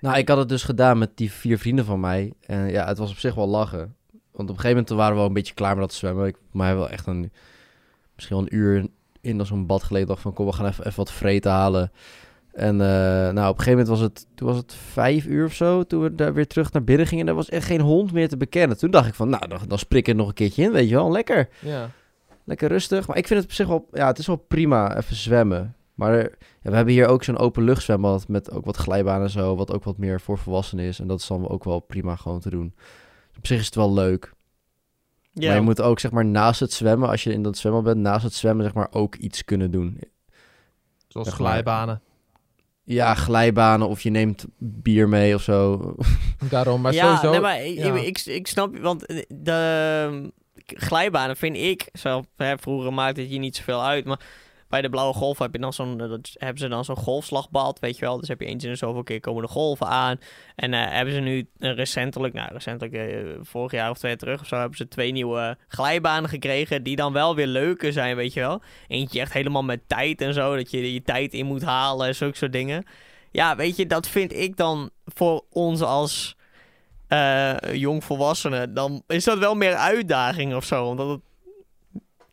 [0.00, 2.32] Nou, ik had het dus gedaan met die vier vrienden van mij.
[2.40, 3.94] En ja, het was op zich wel lachen.
[4.10, 6.26] Want op een gegeven moment waren we wel een beetje klaar met dat zwemmen.
[6.26, 7.32] Ik mij wel echt een,
[8.14, 8.86] misschien wel een uur
[9.20, 10.08] in als zo'n bad geleden.
[10.08, 11.90] dacht van, kom, we gaan even, even wat vreten halen.
[12.52, 12.86] En eh,
[13.32, 15.82] nou, op een gegeven moment was het, toen was het vijf uur of zo.
[15.82, 17.24] Toen we daar weer terug naar binnen gingen.
[17.24, 18.78] En er was echt geen hond meer te bekennen.
[18.78, 20.72] Toen dacht ik van, nou, dan, dan spring ik er nog een keertje in.
[20.72, 21.48] Weet je wel, lekker.
[21.60, 21.90] Ja.
[22.44, 23.06] Lekker rustig.
[23.06, 25.74] Maar ik vind het op zich wel, ja, het is wel prima even zwemmen.
[25.94, 29.56] Maar er- ja, we hebben hier ook zo'n openluchtzwembad met ook wat glijbanen en zo.
[29.56, 31.00] Wat ook wat meer voor volwassenen is.
[31.00, 32.74] En dat is dan ook wel prima gewoon te doen.
[33.36, 34.32] Op zich is het wel leuk.
[35.32, 37.84] Ja, Maar je moet ook zeg maar naast het zwemmen, als je in dat zwembad
[37.84, 40.00] bent, naast het zwemmen zeg maar ook iets kunnen doen.
[41.08, 41.48] Zoals Zeg maar.
[41.48, 42.02] glijbanen.
[42.82, 45.94] Ja, glijbanen of je neemt bier mee of zo.
[46.50, 47.30] Daarom, maar ja, sowieso...
[47.30, 47.94] nee, maar ik, ja.
[47.94, 50.28] ik, ik snap, want eh, de ehm,
[50.66, 54.20] glijbanen vind ik, zelf, hè, vroeger maakte het je niet zoveel uit, maar
[54.68, 57.98] bij de Blauwe Golf heb je dan zo'n, eh, hebben ze dan zo'n golfslagbad, weet
[57.98, 58.18] je wel.
[58.18, 60.20] Dus heb je eens in de zoveel keer komen de golven aan.
[60.54, 64.46] En eh, hebben ze nu eh, recentelijk, nou recentelijk, vorig jaar of twee terug of
[64.46, 66.82] zo, hebben ze twee nieuwe glijbanen gekregen.
[66.82, 68.62] Die dan wel weer leuker zijn, weet je wel.
[68.88, 72.14] Eentje echt helemaal met tijd en zo, dat je je tijd in moet halen en
[72.14, 72.84] zulke soort dingen.
[73.30, 76.36] Ja, weet je, dat vind ik dan voor ons als
[77.06, 80.84] eh jongvolwassenen, dan is dat wel meer uitdaging of zo.
[80.84, 81.20] Omdat het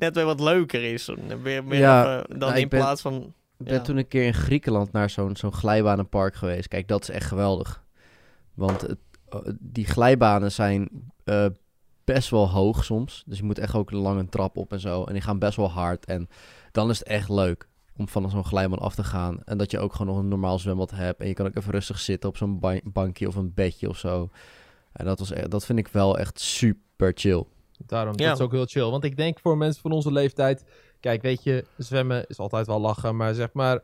[0.03, 1.09] net weer wat leuker is.
[1.43, 3.33] Meer Ja, even- dan nou, in ben- plaats van...
[3.59, 3.81] Ik ben Ja.
[3.81, 6.67] toen een keer in Griekenland naar zo'n zo'n glijbanenpark geweest.
[6.67, 7.83] Kijk, dat is echt geweldig.
[8.53, 8.97] Want het,
[9.29, 10.89] eh, die glijbanen zijn
[11.23, 11.45] eh,
[12.03, 13.23] best wel hoog soms.
[13.25, 15.03] Dus je moet echt ook een lange trap op en zo.
[15.03, 16.05] En die gaan best wel hard.
[16.05, 16.27] En
[16.71, 19.39] dan is het echt leuk om van zo'n glijbaan af te gaan.
[19.45, 21.21] En dat je ook gewoon nog een normaal zwembad hebt.
[21.21, 23.97] En je kan ook even rustig zitten op zo'n ba- bankje of een bedje of
[23.97, 24.29] zo.
[24.91, 27.43] En dat, was echt, dat vind ik wel echt super chill.
[27.85, 28.27] Daarom, Ja.
[28.27, 28.89] dat is ook heel chill.
[28.89, 30.63] Want ik denk voor mensen van onze leeftijd...
[30.99, 33.15] Kijk, weet je, zwemmen is altijd wel lachen.
[33.15, 33.79] Maar zeg maar,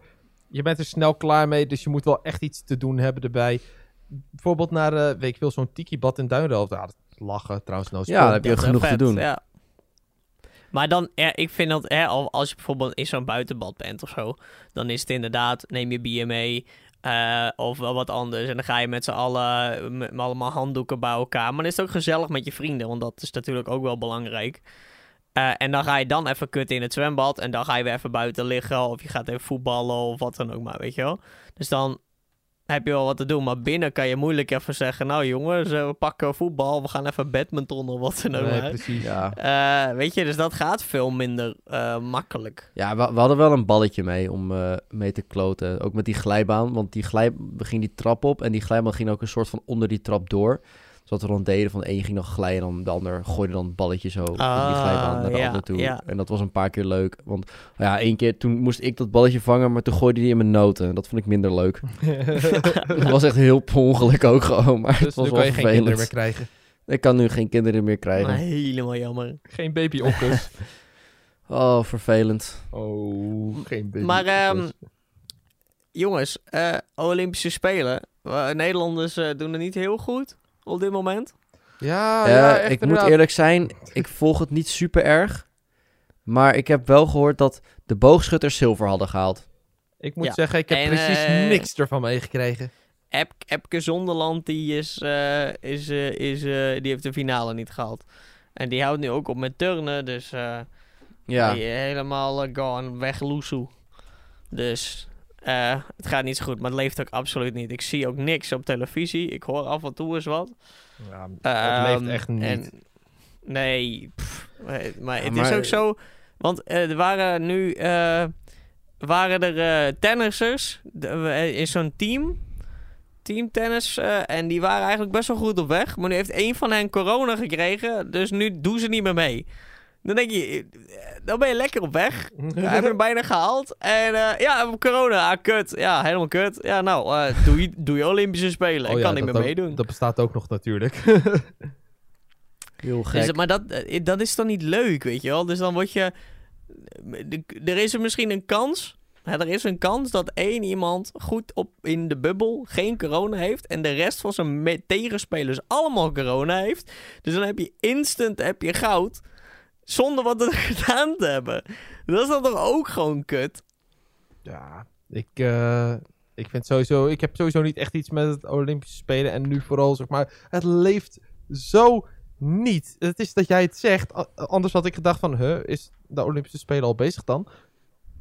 [0.47, 1.65] je bent er snel klaar mee.
[1.65, 3.59] Dus je moet wel echt iets te doen hebben erbij.
[4.07, 7.91] Bijvoorbeeld naar, eh weet ik veel, zo'n tiki-bad in is lachen trouwens.
[7.91, 9.15] No Ja, dan heb je Dat is genoeg te doen.
[9.15, 9.39] Ja.
[10.71, 14.03] Maar dan, ja, ik vind dat, hè, al- als je bijvoorbeeld in zo'n buitenbad bent
[14.03, 14.33] of zo,
[14.73, 16.65] dan is het inderdaad, neem je bier mee
[17.01, 18.47] eh, of wel wat anders.
[18.47, 21.47] En dan ga je met z'n allen, met, allemaal handdoeken bij elkaar.
[21.47, 23.97] Maar dan is het ook gezellig met je vrienden, want dat is natuurlijk ook wel
[23.97, 24.61] belangrijk.
[25.33, 27.83] Eh, en dan ga je dan even kutten in het zwembad en dan ga je
[27.83, 30.95] weer even buiten liggen of je gaat even voetballen of wat dan ook maar, weet
[30.95, 31.19] je wel.
[31.53, 31.99] Dus dan
[32.71, 35.71] heb je wel wat te doen, maar binnen kan je moeilijk even zeggen, nou jongens,
[35.71, 39.03] eh, we pakken voetbal, we gaan even badminton of wat dan ook Nee, precies.
[39.03, 42.71] Ja, Eh, weet je, dus dat gaat veel minder eh, makkelijk.
[42.73, 45.79] Ja, we, we hadden wel een balletje mee om eh, mee te kloten.
[45.81, 46.73] Ook met die glijbaan.
[46.73, 48.41] Want die glij, we gingen die trap op.
[48.41, 50.61] En die glijbaan ging ook een soort van onder die trap door.
[51.09, 52.67] Dus wat we dan deden, van de een ging nog glijden.
[52.67, 55.37] En dan de ander gooide dan het balletje zo op die Ah, glijbaan naar de
[55.37, 55.77] ja, ander toe.
[55.77, 56.01] ja.
[56.05, 57.15] En dat was een paar keer leuk.
[57.23, 59.71] Want ja, één keer toen moest ik dat balletje vangen.
[59.71, 60.95] Maar toen gooide hij in mijn noten.
[60.95, 61.81] Dat vond ik minder leuk.
[62.87, 64.81] Het was echt heel per ongeluk ook gewoon.
[64.81, 66.33] Maar het dus was nu wel kan je geen kinderen meer vervelend.
[66.33, 66.47] krijgen.
[66.85, 68.27] Ik kan nu geen kinderen meer krijgen.
[68.27, 69.37] Maar helemaal jammer.
[69.43, 70.49] Geen baby-okkers.
[71.51, 72.63] Oh, vervelend.
[72.69, 74.69] oh, geen baby Maar, ehm,
[75.91, 78.01] Jongens, eh, Olympische Spelen.
[78.23, 80.37] Eh, Nederlanders eh, doen het niet heel goed
[80.69, 81.33] op dit moment.
[81.79, 85.47] Ja, Eh, ja, echt ik moet eerlijk zijn, ik volg het niet super erg.
[86.23, 89.47] Maar ik heb wel gehoord dat de boogschutters zilver hadden gehaald.
[89.99, 90.33] Ik moet Ja.
[90.33, 92.71] zeggen, ik heb En, precies eh, niks ervan meegekregen.
[93.09, 97.69] Ep Epke Zonderland, die, is, eh, is, eh, is, eh, die heeft de finale niet
[97.69, 98.03] gehaald.
[98.53, 100.59] En die houdt nu ook op met turnen, dus eh,
[101.25, 103.67] Ja, die, helemaal gone, weg loesoe.
[104.49, 105.07] Dus
[105.43, 107.71] eh, het gaat niet zo goed, maar het leeft ook absoluut niet.
[107.71, 109.27] Ik zie ook niks op televisie.
[109.29, 110.51] Ik hoor af en toe eens wat.
[111.09, 112.43] Ja, het Ehm, leeft echt niet.
[112.43, 112.69] en-
[113.45, 115.97] nee, pff, maar Ja, het maar- is ook zo.
[116.37, 118.23] Want eh, er waren nu eh,
[118.97, 120.81] waren er eh, tennissers
[121.53, 122.47] in zo'n team.
[123.21, 123.97] Teamtennis.
[123.97, 125.97] eh, en die waren eigenlijk best wel goed op weg.
[125.97, 128.11] Maar nu heeft één van hen corona gekregen.
[128.11, 129.45] Dus nu doen ze niet meer mee.
[130.03, 132.29] Dan denk je, eh, dan ben je lekker op weg.
[132.55, 133.75] We hebben hem bijna gehaald.
[133.77, 135.31] En eh, ja, corona.
[135.31, 135.73] Ah, kut.
[135.75, 136.59] Ja, helemaal kut.
[136.61, 138.85] Ja, nou, eh, doe, je, doe je Olympische Spelen.
[138.85, 139.75] Oh ik ja, kan niet dat meer meedoen.
[139.75, 140.95] Dat bestaat ook nog natuurlijk.
[142.77, 143.35] heel Dus, gek.
[143.35, 143.61] maar dat,
[144.03, 145.45] dat is dan niet leuk, weet je wel?
[145.45, 146.11] Dus dan word je...
[147.25, 148.97] de- Er is er misschien een kans...
[149.23, 153.37] hè, er is een kans dat één iemand goed op in de bubbel geen corona
[153.37, 153.67] heeft...
[153.67, 156.91] en de rest van zijn tegenspelers allemaal corona heeft.
[157.21, 159.19] Dus dan heb je instant heb je goud...
[159.91, 161.63] zonder wat er gedaan te hebben.
[162.05, 163.63] Dat is dan toch ook gewoon kut?
[164.41, 165.93] ja, ik, eh,
[166.35, 167.07] ik vind sowieso...
[167.07, 169.31] Ik heb sowieso niet echt iets met het Olympische Spelen.
[169.31, 170.33] En nu vooral, zeg maar...
[170.49, 171.19] Het leeft
[171.51, 172.95] zo niet.
[172.99, 174.35] Het is dat jij het zegt.
[174.35, 175.35] Anders had ik gedacht van...
[175.35, 177.47] Huh, is de Olympische Spelen al bezig dan?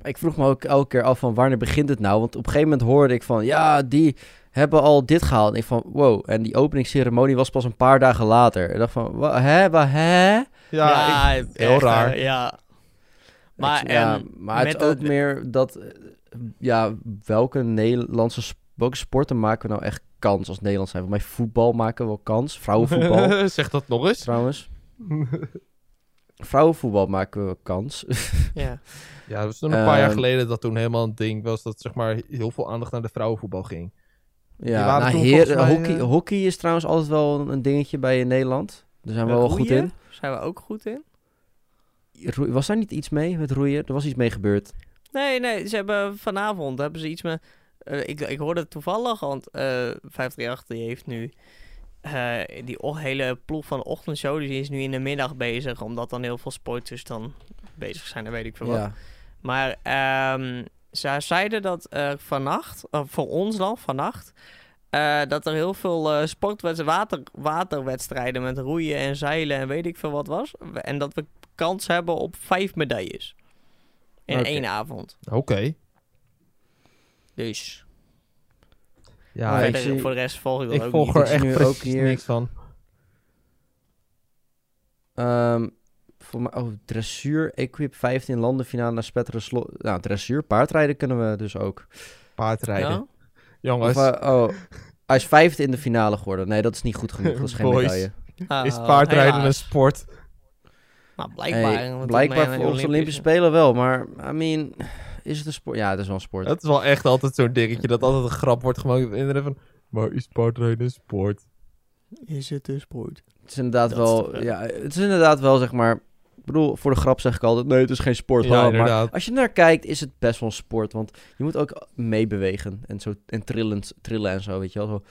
[0.03, 2.21] Ik vroeg me ook elke keer af van wanneer begint het nou?
[2.21, 4.17] Want op een gegeven moment hoorde ik van, ja, die
[4.51, 5.53] hebben al dit gehaald.
[5.53, 6.23] En ik van, wow.
[6.27, 8.71] En die openingsceremonie was pas een paar dagen later.
[8.71, 10.43] Ik dacht van, hè, hè?
[10.71, 12.13] Ja, ik- heel echt, raar.
[12.13, 12.59] eh, ja.
[13.55, 15.89] Maar, Ik- ja, en maar het is ook de- meer dat, eh,
[16.59, 21.03] ja, welke Nederlandse, welke sporten maken we nou echt kans als Nederland zijn?
[21.03, 22.59] Voor mij voetbal maken we wel kans.
[22.59, 24.19] Vrouwenvoetbal zeg dat nog eens.
[24.19, 24.69] trouwens.
[26.37, 28.05] Vrouwenvoetbal maken we kans.
[28.55, 28.79] ja.
[29.27, 31.63] Ja, dat was toen een paar jaar Ehm, geleden dat toen helemaal een ding was...
[31.63, 33.93] dat zeg maar heel veel aandacht naar de vrouwenvoetbal ging.
[34.57, 38.25] ja, nou, heer, volgens mij, hockey, eh, hockey is trouwens altijd wel een, dingetje bij
[38.25, 38.85] Nederland.
[39.03, 39.93] Daar zijn we wel goed in.
[40.21, 41.05] Zijn we ook goed in?
[42.35, 43.85] Was daar niet iets mee met roeien?
[43.87, 44.73] Er was iets mee gebeurd.
[45.13, 47.43] Nee, nee, ze hebben vanavond hebben ze iets met.
[47.79, 49.63] eh, ik, ik hoorde het toevallig, want eh
[50.03, 51.33] 538 die heeft nu.
[52.01, 56.11] eh, die hele ploeg van de ochtendshow, die is nu in de middag bezig, omdat
[56.11, 57.33] dan heel veel sporters dan
[57.75, 58.77] bezig zijn, dan weet ik veel wat.
[58.77, 58.93] Ja.
[59.41, 64.33] Maar ehm zij zeiden dat vannacht, voor ons dan, vannacht,
[64.91, 69.87] eh, dat er heel veel eh sportwedstrijden, water, waterwedstrijden met roeien en zeilen en weet
[69.87, 70.53] ik veel wat was.
[70.75, 73.35] En dat we kans hebben op vijf medailles.
[74.25, 75.19] In één avond.
[75.31, 75.75] Oké.
[77.35, 77.85] Dus
[79.33, 81.17] Ja, verder, zie- voor de rest volg ik dat ik ook volg niet.
[81.17, 82.49] er echt nu ook hier- niks van.
[85.15, 85.69] Ehm,
[86.19, 89.83] voor mij, oh, dressuur, equip 15 landenfinale naar spetteren slot.
[89.83, 91.87] Nou, dressuur, paardrijden kunnen we dus ook.
[92.35, 92.91] Paardrijden.
[92.91, 93.07] Ja?
[93.69, 94.49] Jongens, Of, eh, oh,
[95.07, 96.49] hij is vijfde in de finale geworden.
[96.49, 97.37] Nee, dat is niet goed genoeg.
[97.37, 97.83] Dat is geen Boys.
[97.83, 98.13] medaille.
[98.49, 100.05] Ah, is paardrijden een sport?
[101.17, 101.73] Nou, blijkbaar.
[101.73, 104.75] Hey, blijkbaar voor de onze Olympische Spelen wel, maar I mean,
[105.23, 105.77] is het een sport?
[105.77, 106.47] Ja, het is wel een sport.
[106.47, 109.05] Dat is wel echt altijd zo'n dingetje dat altijd een grap wordt gemaakt.
[109.05, 111.47] op internet van, maar is paardrijden een sport?
[112.25, 113.23] Is het een sport?
[113.43, 116.01] Het is inderdaad Dat wel, ja, het is inderdaad wel zeg maar.
[116.53, 118.45] Bedoel, voor de grap zeg ik altijd, nee, het is geen sport.
[118.45, 121.57] Ja, maar als je naar kijkt, is het best wel een sport, want je moet
[121.57, 124.89] ook meebewegen en zo en trillend, trillen en zo, weet je wel.
[124.89, 125.03] Zo,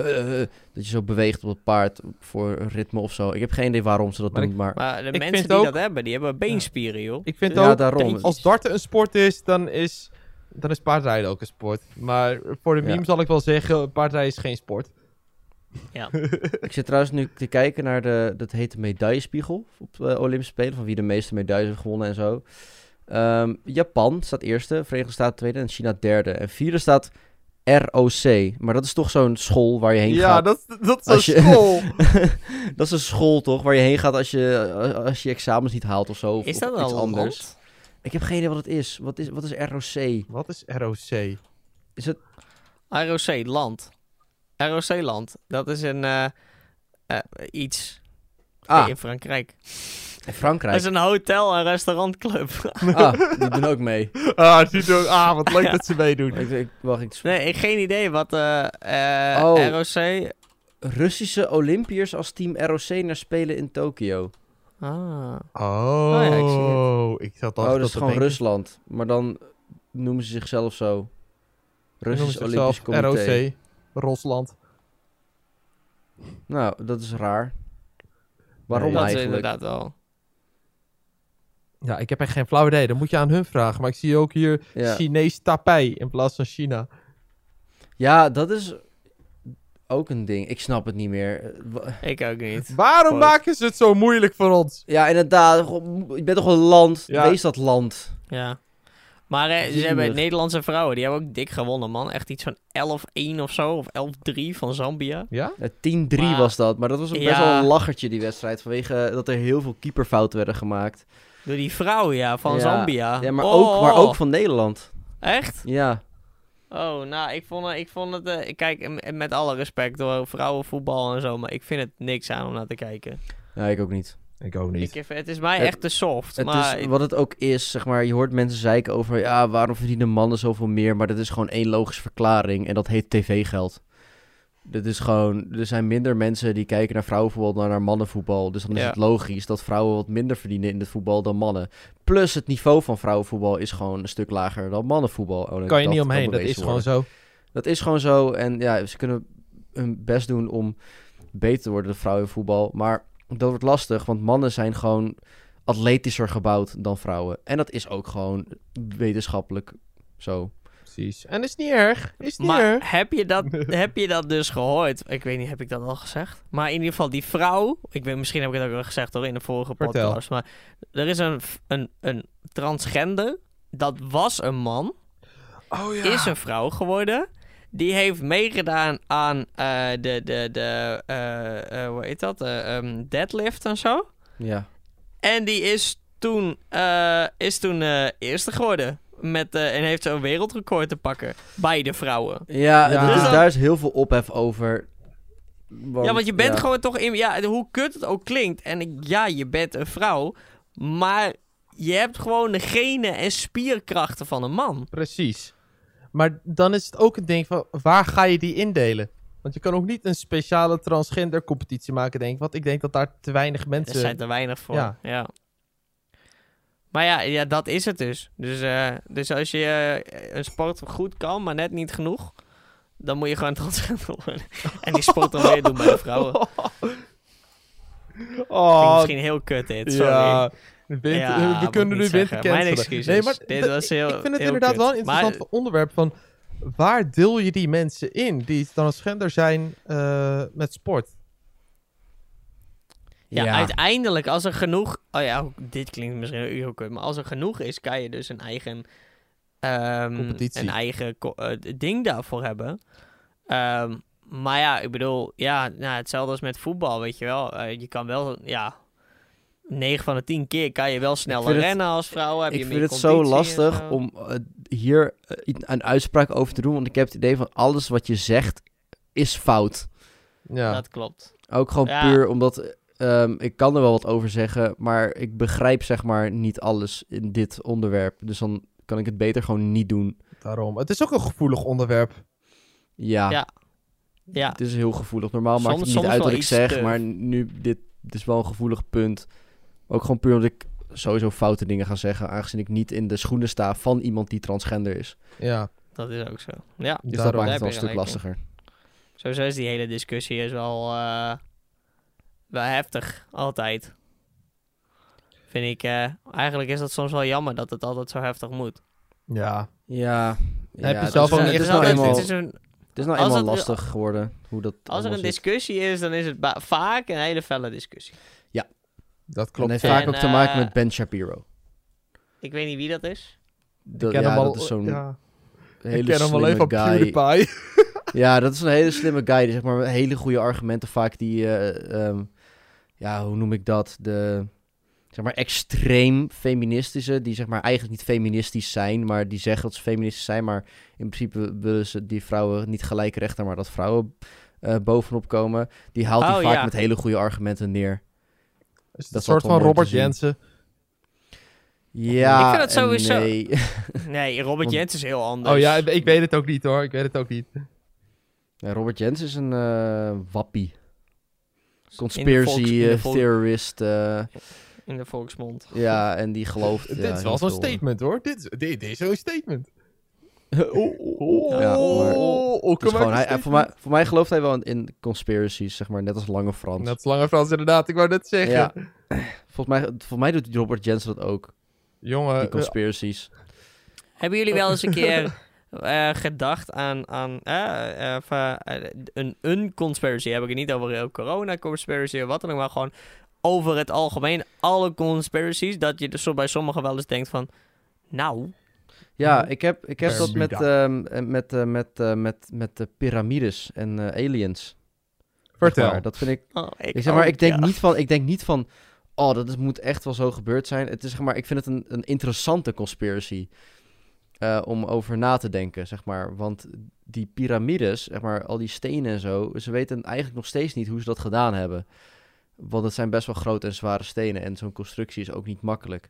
[0.00, 3.30] eh, eh, dat je zo beweegt op het paard voor een ritme of zo.
[3.32, 5.48] Ik heb geen idee waarom ze dat Maar doen, ik- maar Maar de Ik mensen
[5.48, 7.20] die ook- dat hebben, die hebben beenspieren, joh.
[7.24, 8.18] Ik vind ja, ook, daarom.
[8.20, 10.10] als darten een sport is, dan is,
[10.48, 11.82] dan is paardrijden ook een sport.
[11.94, 12.86] Maar voor de Ja.
[12.88, 14.88] meme zal ik wel zeggen, paardrijden is geen sport.
[16.60, 20.52] Ik zit trouwens nu te kijken naar de, dat heet de medaillespiegel op de Olympische
[20.52, 22.42] Spelen, van wie de meeste medailles heeft gewonnen en zo.
[23.04, 26.30] Ehm, Japan staat eerste, Verenigde Staten tweede en China derde.
[26.30, 27.10] En vierde staat
[27.64, 30.44] ROC, maar dat is toch zo'n school waar je heen Ja, gaat.
[30.44, 31.80] dat, dat is Als een je- school.
[32.76, 34.72] dat is een school toch, waar je heen gaat als je,
[35.04, 36.32] als je examens niet haalt of zo.
[36.36, 37.38] Of, Is dat of iets anders.
[37.38, 37.56] land?
[38.02, 38.98] Ik heb geen idee wat het is.
[39.02, 40.24] Wat is, wat is ROC?
[40.28, 41.36] Wat is ROC?
[41.94, 42.16] Is het...
[42.88, 43.88] ROC, land.
[44.66, 45.34] ROC, land.
[45.48, 46.24] Dat is een eh,
[47.06, 47.18] eh,
[47.50, 48.00] iets
[48.66, 49.50] Ah, in Frankrijk.
[49.50, 50.76] in Dat Frankrijk.
[50.76, 52.50] is een hotel- en restaurantclub.
[52.94, 54.10] Ah, die doen ook mee.
[54.34, 56.36] Ah, die doen, ah, wat leuk dat ze meedoen.
[56.36, 57.20] Ik, ik, wacht, ik...
[57.22, 58.64] nee, ik geen idee wat eh
[59.36, 59.68] eh, Oh.
[59.68, 60.30] ROC...
[60.80, 64.30] Russische Olympiërs als team ROC naar Spelen in Tokio.
[64.80, 65.36] Ah.
[65.52, 68.78] Oh, ja, ik zie ik zat Oh, al dat is gewoon Rusland.
[68.86, 69.38] Maar dan
[69.90, 71.08] noemen ze zichzelf zo.
[71.98, 73.06] Russisch Olympisch Comité.
[73.06, 73.52] ROC,
[73.98, 74.54] Rusland.
[76.46, 77.52] Nou, dat is raar.
[78.66, 79.44] Waarom Nee, dat is eigenlijk?
[79.46, 79.94] inderdaad wel.
[81.80, 82.86] Ja, ik heb echt geen flauw idee.
[82.86, 83.80] Dan moet je aan hun vragen.
[83.80, 84.94] Maar ik zie ook hier Ja.
[84.94, 86.86] Chinees tapij in plaats van China.
[87.96, 88.74] ja, dat is
[89.86, 90.48] ook een ding.
[90.48, 91.54] Ik snap het niet meer.
[92.02, 92.74] Ik ook niet.
[92.74, 93.20] Waarom Goed.
[93.20, 94.82] maken ze het zo moeilijk voor ons?
[94.86, 95.68] Ja, inderdaad.
[96.16, 97.04] Je bent toch een land?
[97.06, 97.28] Ja.
[97.28, 98.10] Wees dat land.
[98.26, 98.60] Ja.
[99.28, 102.10] Maar eh, ze hebben Nederlandse vrouwen, die hebben ook dik gewonnen, man.
[102.10, 102.56] Echt iets van
[103.36, 103.86] 11-1 of zo, of
[104.30, 105.26] 11-3 van Zambia.
[105.30, 105.52] Ja?
[105.58, 106.78] Eh, 10-3 Maar- was dat.
[106.78, 107.44] Maar dat was ook best Ja.
[107.44, 108.62] wel een lachertje, die wedstrijd.
[108.62, 111.06] Vanwege eh, dat er heel veel keeperfouten werden gemaakt.
[111.42, 112.60] Door die vrouw, ja, van Ja.
[112.60, 113.18] Zambia.
[113.22, 114.92] Ja, maar, Oh, ook, maar ook van Nederland.
[115.20, 115.62] Echt?
[115.64, 116.02] Ja.
[116.68, 118.26] Oh, nou, ik vond, het- ik vond het...
[118.28, 122.46] eh, kijk, met alle respect door vrouwenvoetbal en zo, maar ik vind het niks aan
[122.46, 123.20] om naar te kijken.
[123.54, 124.16] Ja, ik ook niet.
[124.40, 125.08] Ik ook Ik, niet.
[125.08, 126.36] het is mij Het- echt te soft.
[126.36, 129.48] Het maar is, wat het ook is, zeg maar, je hoort mensen zeiken over, ja,
[129.48, 130.96] waarom verdienen mannen zoveel meer?
[130.96, 133.82] Maar dat is gewoon één logische verklaring en dat heet tv-geld.
[134.62, 138.50] Dit is gewoon, er zijn minder mensen die kijken naar vrouwenvoetbal dan naar mannenvoetbal.
[138.52, 138.88] Dus dan is Ja.
[138.88, 141.68] het logisch dat vrouwen wat minder verdienen in het voetbal dan mannen.
[142.04, 145.42] Plus het niveau van vrouwenvoetbal is gewoon een stuk lager dan mannenvoetbal.
[145.42, 147.04] Oh, Kan je niet omheen, dat is gewoon zo.
[147.52, 148.30] Dat is gewoon zo.
[148.32, 149.26] En ja, ze kunnen
[149.72, 150.76] hun best doen om
[151.32, 152.70] beter te worden, de vrouwenvoetbal.
[152.74, 155.16] Maar dat wordt lastig, want mannen zijn gewoon
[155.64, 157.38] atletischer gebouwd dan vrouwen.
[157.44, 158.46] En dat is ook gewoon
[158.96, 159.72] wetenschappelijk
[160.16, 160.50] zo.
[160.82, 161.26] Precies.
[161.26, 162.14] En is niet erg.
[162.18, 162.90] Is niet Maar erg.
[162.90, 163.44] heb je, dat,
[163.84, 165.02] heb je dat dus gehoord?
[165.10, 166.42] Ik weet niet, heb ik dat al gezegd?
[166.50, 167.78] Maar in ieder geval, die vrouw...
[167.90, 170.02] Ik weet, misschien heb ik het ook al gezegd hoor, in de vorige Vertel.
[170.06, 170.30] podcast.
[170.30, 170.46] Maar
[170.90, 173.38] er is een, een, een transgender.
[173.70, 174.94] Dat was een man.
[175.68, 177.28] Oh Is een vrouw geworden.
[177.70, 182.40] Die heeft meegedaan aan eh, de, de, de eh, eh, hoe heet dat?
[182.40, 184.08] Ehm, deadlift en zo.
[184.36, 184.66] Ja.
[185.20, 188.98] En die is toen, eh, is toen eh, eerste geworden.
[189.20, 191.34] Met, en heeft zo'n wereldrecord te pakken.
[191.54, 192.40] Beide vrouwen.
[192.46, 194.88] Ja, is, Dus daar is heel veel ophef over.
[195.68, 196.60] Want, ja, want je bent ja.
[196.60, 197.14] gewoon toch in.
[197.14, 198.62] Ja, hoe kut het ook klinkt.
[198.62, 200.34] En ik- ja, je bent een vrouw.
[200.74, 201.32] Maar
[201.76, 204.86] je hebt gewoon de genen en spierkrachten van een man.
[204.90, 205.54] Precies.
[206.10, 209.10] Maar dan is het ook een ding van, waar ga je die indelen?
[209.42, 212.38] Want je kan ook niet een speciale transgender competitie maken, denk ik.
[212.38, 214.00] Want ik denk dat daar te weinig Er mensen...
[214.00, 214.74] zijn er weinig voor.
[214.74, 214.98] Ja.
[215.02, 215.26] Ja.
[216.90, 218.30] Maar ja, ja, dat is het dus.
[218.36, 219.64] Dus, eh, dus als je
[220.04, 222.32] eh, een sport goed kan, maar net niet genoeg,
[222.96, 224.44] dan moet je gewoon transgender worden.
[224.80, 226.48] en die sport dan weer doen bij de vrouwen.
[228.48, 230.10] Oh, misschien heel kut dit, sorry.
[230.10, 230.50] ja.
[230.88, 232.50] Wind- Ja, we kunnen nu winter zeggen.
[232.50, 233.06] Mijn excuses.
[233.06, 234.78] Nee, maar Dit d- was heel- ik vind het heel inderdaad kut.
[234.78, 236.12] wel een interessant Maar- onderwerp van...
[236.76, 241.16] Waar deel je die mensen in die transgender zijn eh, met sport?
[243.28, 244.96] Ja, uiteindelijk, als er genoeg...
[245.10, 248.28] Oh ja, dit klinkt misschien heel kut, maar als er genoeg is, kan je dus
[248.28, 248.84] een eigen...
[249.60, 250.60] ehm, Competitie.
[250.62, 252.80] Een eigen eh, ding daarvoor hebben.
[253.46, 257.52] Ehm, maar ja, ik bedoel, ja, nou, hetzelfde als met voetbal, weet je wel.
[257.56, 258.74] Eh, je kan wel, ja...
[259.68, 262.40] 9 van de 10 keer kan je wel sneller het- rennen als vrouw.
[262.40, 263.88] Heb ik je vind meer het zo lastig zo.
[263.94, 264.34] om eh,
[264.68, 266.74] hier eh, een uitspraak over te doen.
[266.74, 268.62] Want ik heb het idee van alles wat je zegt
[269.12, 269.88] is fout.
[270.52, 270.72] Ja.
[270.72, 271.34] Dat klopt.
[271.50, 272.02] Ook gewoon Ja.
[272.10, 272.76] puur omdat...
[272.96, 277.04] ehm, ik kan er wel wat over zeggen, maar ik begrijp zeg maar niet alles
[277.08, 278.16] in dit onderwerp.
[278.24, 280.18] Dus dan kan ik het beter gewoon niet doen.
[280.42, 280.76] Daarom.
[280.78, 282.12] Het is ook een gevoelig onderwerp.
[282.94, 283.48] Ja, Ja.
[284.32, 285.32] Ja, het is heel gevoelig.
[285.32, 288.38] Normaal maakt het niet uit wat ik zeg, te- maar nu, dit, dit is wel
[288.38, 289.26] een gevoelig punt.
[289.88, 293.16] Ook gewoon puur omdat ik sowieso foute dingen ga zeggen, aangezien ik niet in de
[293.16, 295.16] schoenen sta van iemand die transgender is.
[295.38, 295.70] Ja.
[295.92, 296.50] dat is ook zo.
[296.76, 297.96] Ja, Dus dat Daar maakt het wel een stuk in.
[297.96, 298.38] lastiger.
[299.14, 301.32] sowieso is die hele discussie is wel, eh,
[302.46, 303.94] wel heftig, altijd.
[305.46, 308.82] Vind ik, eh, eigenlijk is dat soms wel jammer dat het altijd zo heftig moet.
[309.24, 309.68] Ja.
[309.84, 310.36] Ja.
[310.76, 313.44] Heb je ja, zelf ook niet het is echt nou het is nou eenmaal het-
[313.46, 315.24] lastig geworden hoe dat als er een zit.
[315.26, 318.14] discussie is, dan is het vaak een hele felle discussie.
[319.30, 319.70] Dat En klopt.
[319.70, 321.44] heeft En, vaak ook te maken eh, met Ben Shapiro.
[322.40, 323.38] Ik weet niet wie dat is.
[323.82, 325.18] Dat, ik ken ja, hem al, dat is zo'n ja.
[325.82, 326.30] hele ik ken hem
[326.68, 327.10] guy.
[327.10, 327.48] PewDiePie.
[328.12, 329.42] Ja, dat is een hele slimme guy.
[329.44, 331.44] Die zeg maar hele goede argumenten vaak die...
[331.46, 332.22] eh, ehm,
[332.94, 333.96] ja, hoe noem ik dat?
[334.00, 334.46] De
[335.10, 339.74] zeg maar extreem feministische, die zeg maar eigenlijk niet feministisch zijn, maar die zeggen dat
[339.74, 340.64] ze feministisch zijn, maar
[340.96, 344.14] in principe willen ze die vrouwen niet gelijk rechten, maar dat vrouwen
[344.60, 345.68] eh, bovenop komen.
[345.92, 346.64] Die haalt hij Oh, vaak ja.
[346.64, 348.02] met hele goede argumenten neer.
[349.04, 349.90] Dat een soort van Robert.
[349.90, 350.38] Jensen.
[351.90, 353.48] Ja, Ik vind het en sowieso- Nee.
[354.08, 355.54] Nee, Robert Want- Jens is heel anders.
[355.54, 356.82] Oh ja, ik- weet het ook niet hoor.
[356.82, 357.46] Ik weet het ook niet.
[358.56, 360.72] Ja, Robert Jens is een eh, wappie.
[360.72, 363.80] In de Conspiracy volks- in de eh, theorist.
[363.80, 364.20] eh,
[364.86, 365.66] In de volksmond.
[365.74, 366.88] ja, en die gelooft.
[366.94, 368.18] Dit ja, is wel zo'n statement hoor.
[368.22, 369.68] Dit is, dit, dit is zo'n statement.
[370.50, 374.54] Oh, Ja, maar- oh, Dus gewoon, hij, hij- voor, mij, voor mij gelooft hij wel
[374.54, 376.82] in, in conspiracies, zeg maar, net als Lange Frans.
[376.82, 377.88] Net Lange Frans inderdaad.
[377.88, 378.52] Ik wou net zeggen.
[378.54, 378.72] ja.
[379.48, 381.48] volgens, mij, volgens mij doet Robert Jensen dat ook,
[381.98, 383.30] Jongen, die conspiracies.
[384.14, 385.34] Hebben jullie wel eens een keer
[385.70, 388.52] eh, gedacht aan, aan eh, eh,
[389.12, 390.30] een, een conspiracy?
[390.30, 392.92] Heb ik het niet over corona-conspiracy of wat dan ook, maar gewoon
[393.40, 397.48] over het algemeen, alle conspiracies, dat je dus bij sommigen wel eens denkt van,
[398.08, 398.52] nou,
[399.14, 402.76] Ja, ik heb, ik heb dat met, ehm, eh, met, eh, met, eh, met, met
[402.76, 404.76] de piramides en aliens.
[405.56, 406.00] vertel.
[406.00, 406.42] Dat vind ik...
[406.52, 407.66] oh, ik, Ik zeg maar, ook, ik denk, ja.
[407.66, 408.68] niet van, ik denk niet van...
[409.14, 410.86] Oh, dat is, moet echt wel zo gebeurd zijn.
[410.88, 413.48] Het is, zeg maar, ik vind het een, een interessante conspiracy.
[414.38, 416.36] eh, om over na te denken, zeg maar.
[416.36, 416.66] Want
[417.04, 419.52] die piramides, zeg maar, al die stenen en zo...
[419.54, 421.86] Ze weten eigenlijk nog steeds niet hoe ze dat gedaan hebben.
[422.54, 424.42] Want het zijn best wel grote en zware stenen.
[424.42, 426.08] En zo'n constructie is ook niet makkelijk.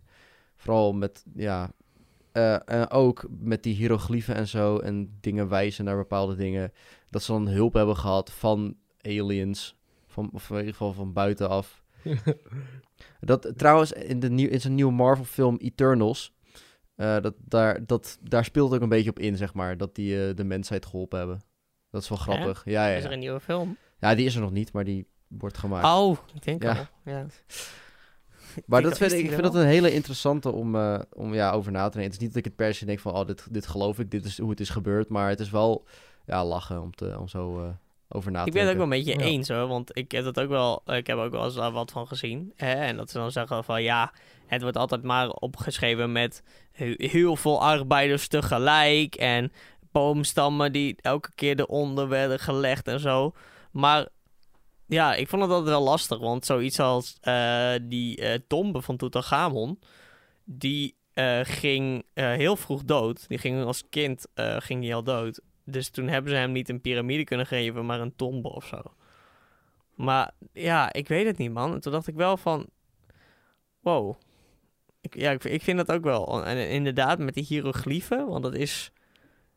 [0.57, 1.71] Vooral met, ja...
[2.39, 4.79] eh, en ook met die hieroglyphen en zo.
[4.79, 6.73] En dingen wijzen naar bepaalde dingen.
[7.11, 9.77] Dat ze dan hulp hebben gehad van aliens.
[10.07, 11.83] Van, of in ieder geval van buitenaf.
[13.21, 16.35] dat trouwens, in, de nieuw, in zijn nieuwe Marvel-film Eternals.
[16.95, 19.77] eh, dat, daar, dat, daar speelt ook een beetje op in, zeg maar.
[19.77, 21.41] Dat die eh, de mensheid geholpen hebben.
[21.91, 22.63] Dat is wel grappig.
[22.65, 23.77] Ja, ja, Is er een nieuwe film?
[23.99, 25.87] ja, die is er nog niet, maar die wordt gemaakt.
[25.87, 26.71] Oh, ik denk Ja.
[26.79, 26.87] al.
[27.13, 27.27] Ja.
[28.67, 31.73] maar dat vind ik, ik vind dat een hele interessante om, eh, om ja, over
[31.73, 32.03] na te denken.
[32.03, 34.11] Het is niet dat ik het per se denk van, oh, dit, dit geloof ik,
[34.11, 35.09] dit is hoe het is gebeurd.
[35.09, 35.85] Maar het is wel,
[36.27, 37.69] ja, lachen om, te, om zo eh,
[38.09, 38.89] over na te Ik ben het ook denken.
[38.91, 39.31] wel een beetje Ja.
[39.33, 41.91] eens hoor, want ik heb dat ook wel, ik heb ook wel eens daar wat
[41.91, 42.53] van gezien.
[42.57, 42.73] Hè?
[42.73, 44.13] En dat ze dan zeggen van ja,
[44.47, 49.53] het wordt altijd maar opgeschreven met he- heel veel arbeiders tegelijk en
[49.93, 53.33] boomstammen die elke keer eronder werden gelegd en zo.
[53.73, 54.09] Maar
[54.89, 58.97] ja, ik vond het altijd wel lastig, want zoiets als eh, die eh, tombe van
[58.97, 59.79] Tutankhamon,
[60.45, 63.29] die eh, ging heel vroeg dood.
[63.29, 64.27] Die ging als kind
[64.59, 65.41] ging die al dood.
[65.65, 68.83] Dus toen hebben ze hem niet een piramide kunnen geven, maar een tombe of zo.
[69.95, 71.73] Maar ja, ik weet het niet, man.
[71.73, 72.67] En toen dacht ik wel van...
[73.81, 74.15] Wow.
[75.01, 76.45] Ik, ja, ik, ik vind dat ook wel.
[76.47, 78.93] En inderdaad, met die hieroglyphen, want dat is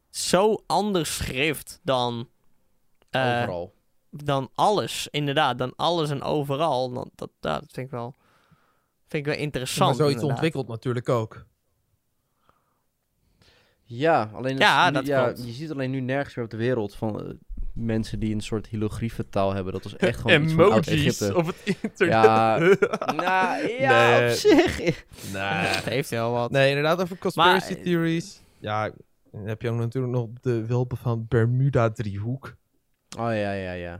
[0.09, 2.29] zo anders schrift dan...
[3.11, 3.73] Overal.
[4.11, 5.57] Dan alles, inderdaad.
[5.57, 6.91] Dan alles en overal.
[6.91, 8.15] Dan, dat, dat vind ik wel,
[9.07, 9.95] vind ik wel maar interessant.
[9.95, 10.33] zoiets inderdaad.
[10.35, 11.45] ontwikkelt natuurlijk ook.
[13.83, 15.45] Ja, alleen Ja, nu- dat ja, klopt.
[15.45, 17.23] je ziet alleen nu nergens meer op de wereld van...
[17.27, 17.33] eh,
[17.73, 18.67] mensen die een soort
[19.29, 19.73] taal hebben.
[19.73, 21.35] Dat was echt gewoon iets van Oud-Egypte.
[21.35, 22.13] op het internet.
[22.23, 22.57] Ja.
[23.15, 24.29] nou, ja, Nee.
[24.31, 24.77] op zich.
[25.33, 25.41] nee.
[25.43, 26.51] Het heeft wel wat.
[26.51, 28.41] nee, inderdaad over conspiracy Maar- theories.
[28.59, 28.91] Ja,
[29.31, 32.55] dan heb je ook natuurlijk nog de wilpen van Bermuda-driehoek.
[33.19, 33.99] Oh ja, ja, ja.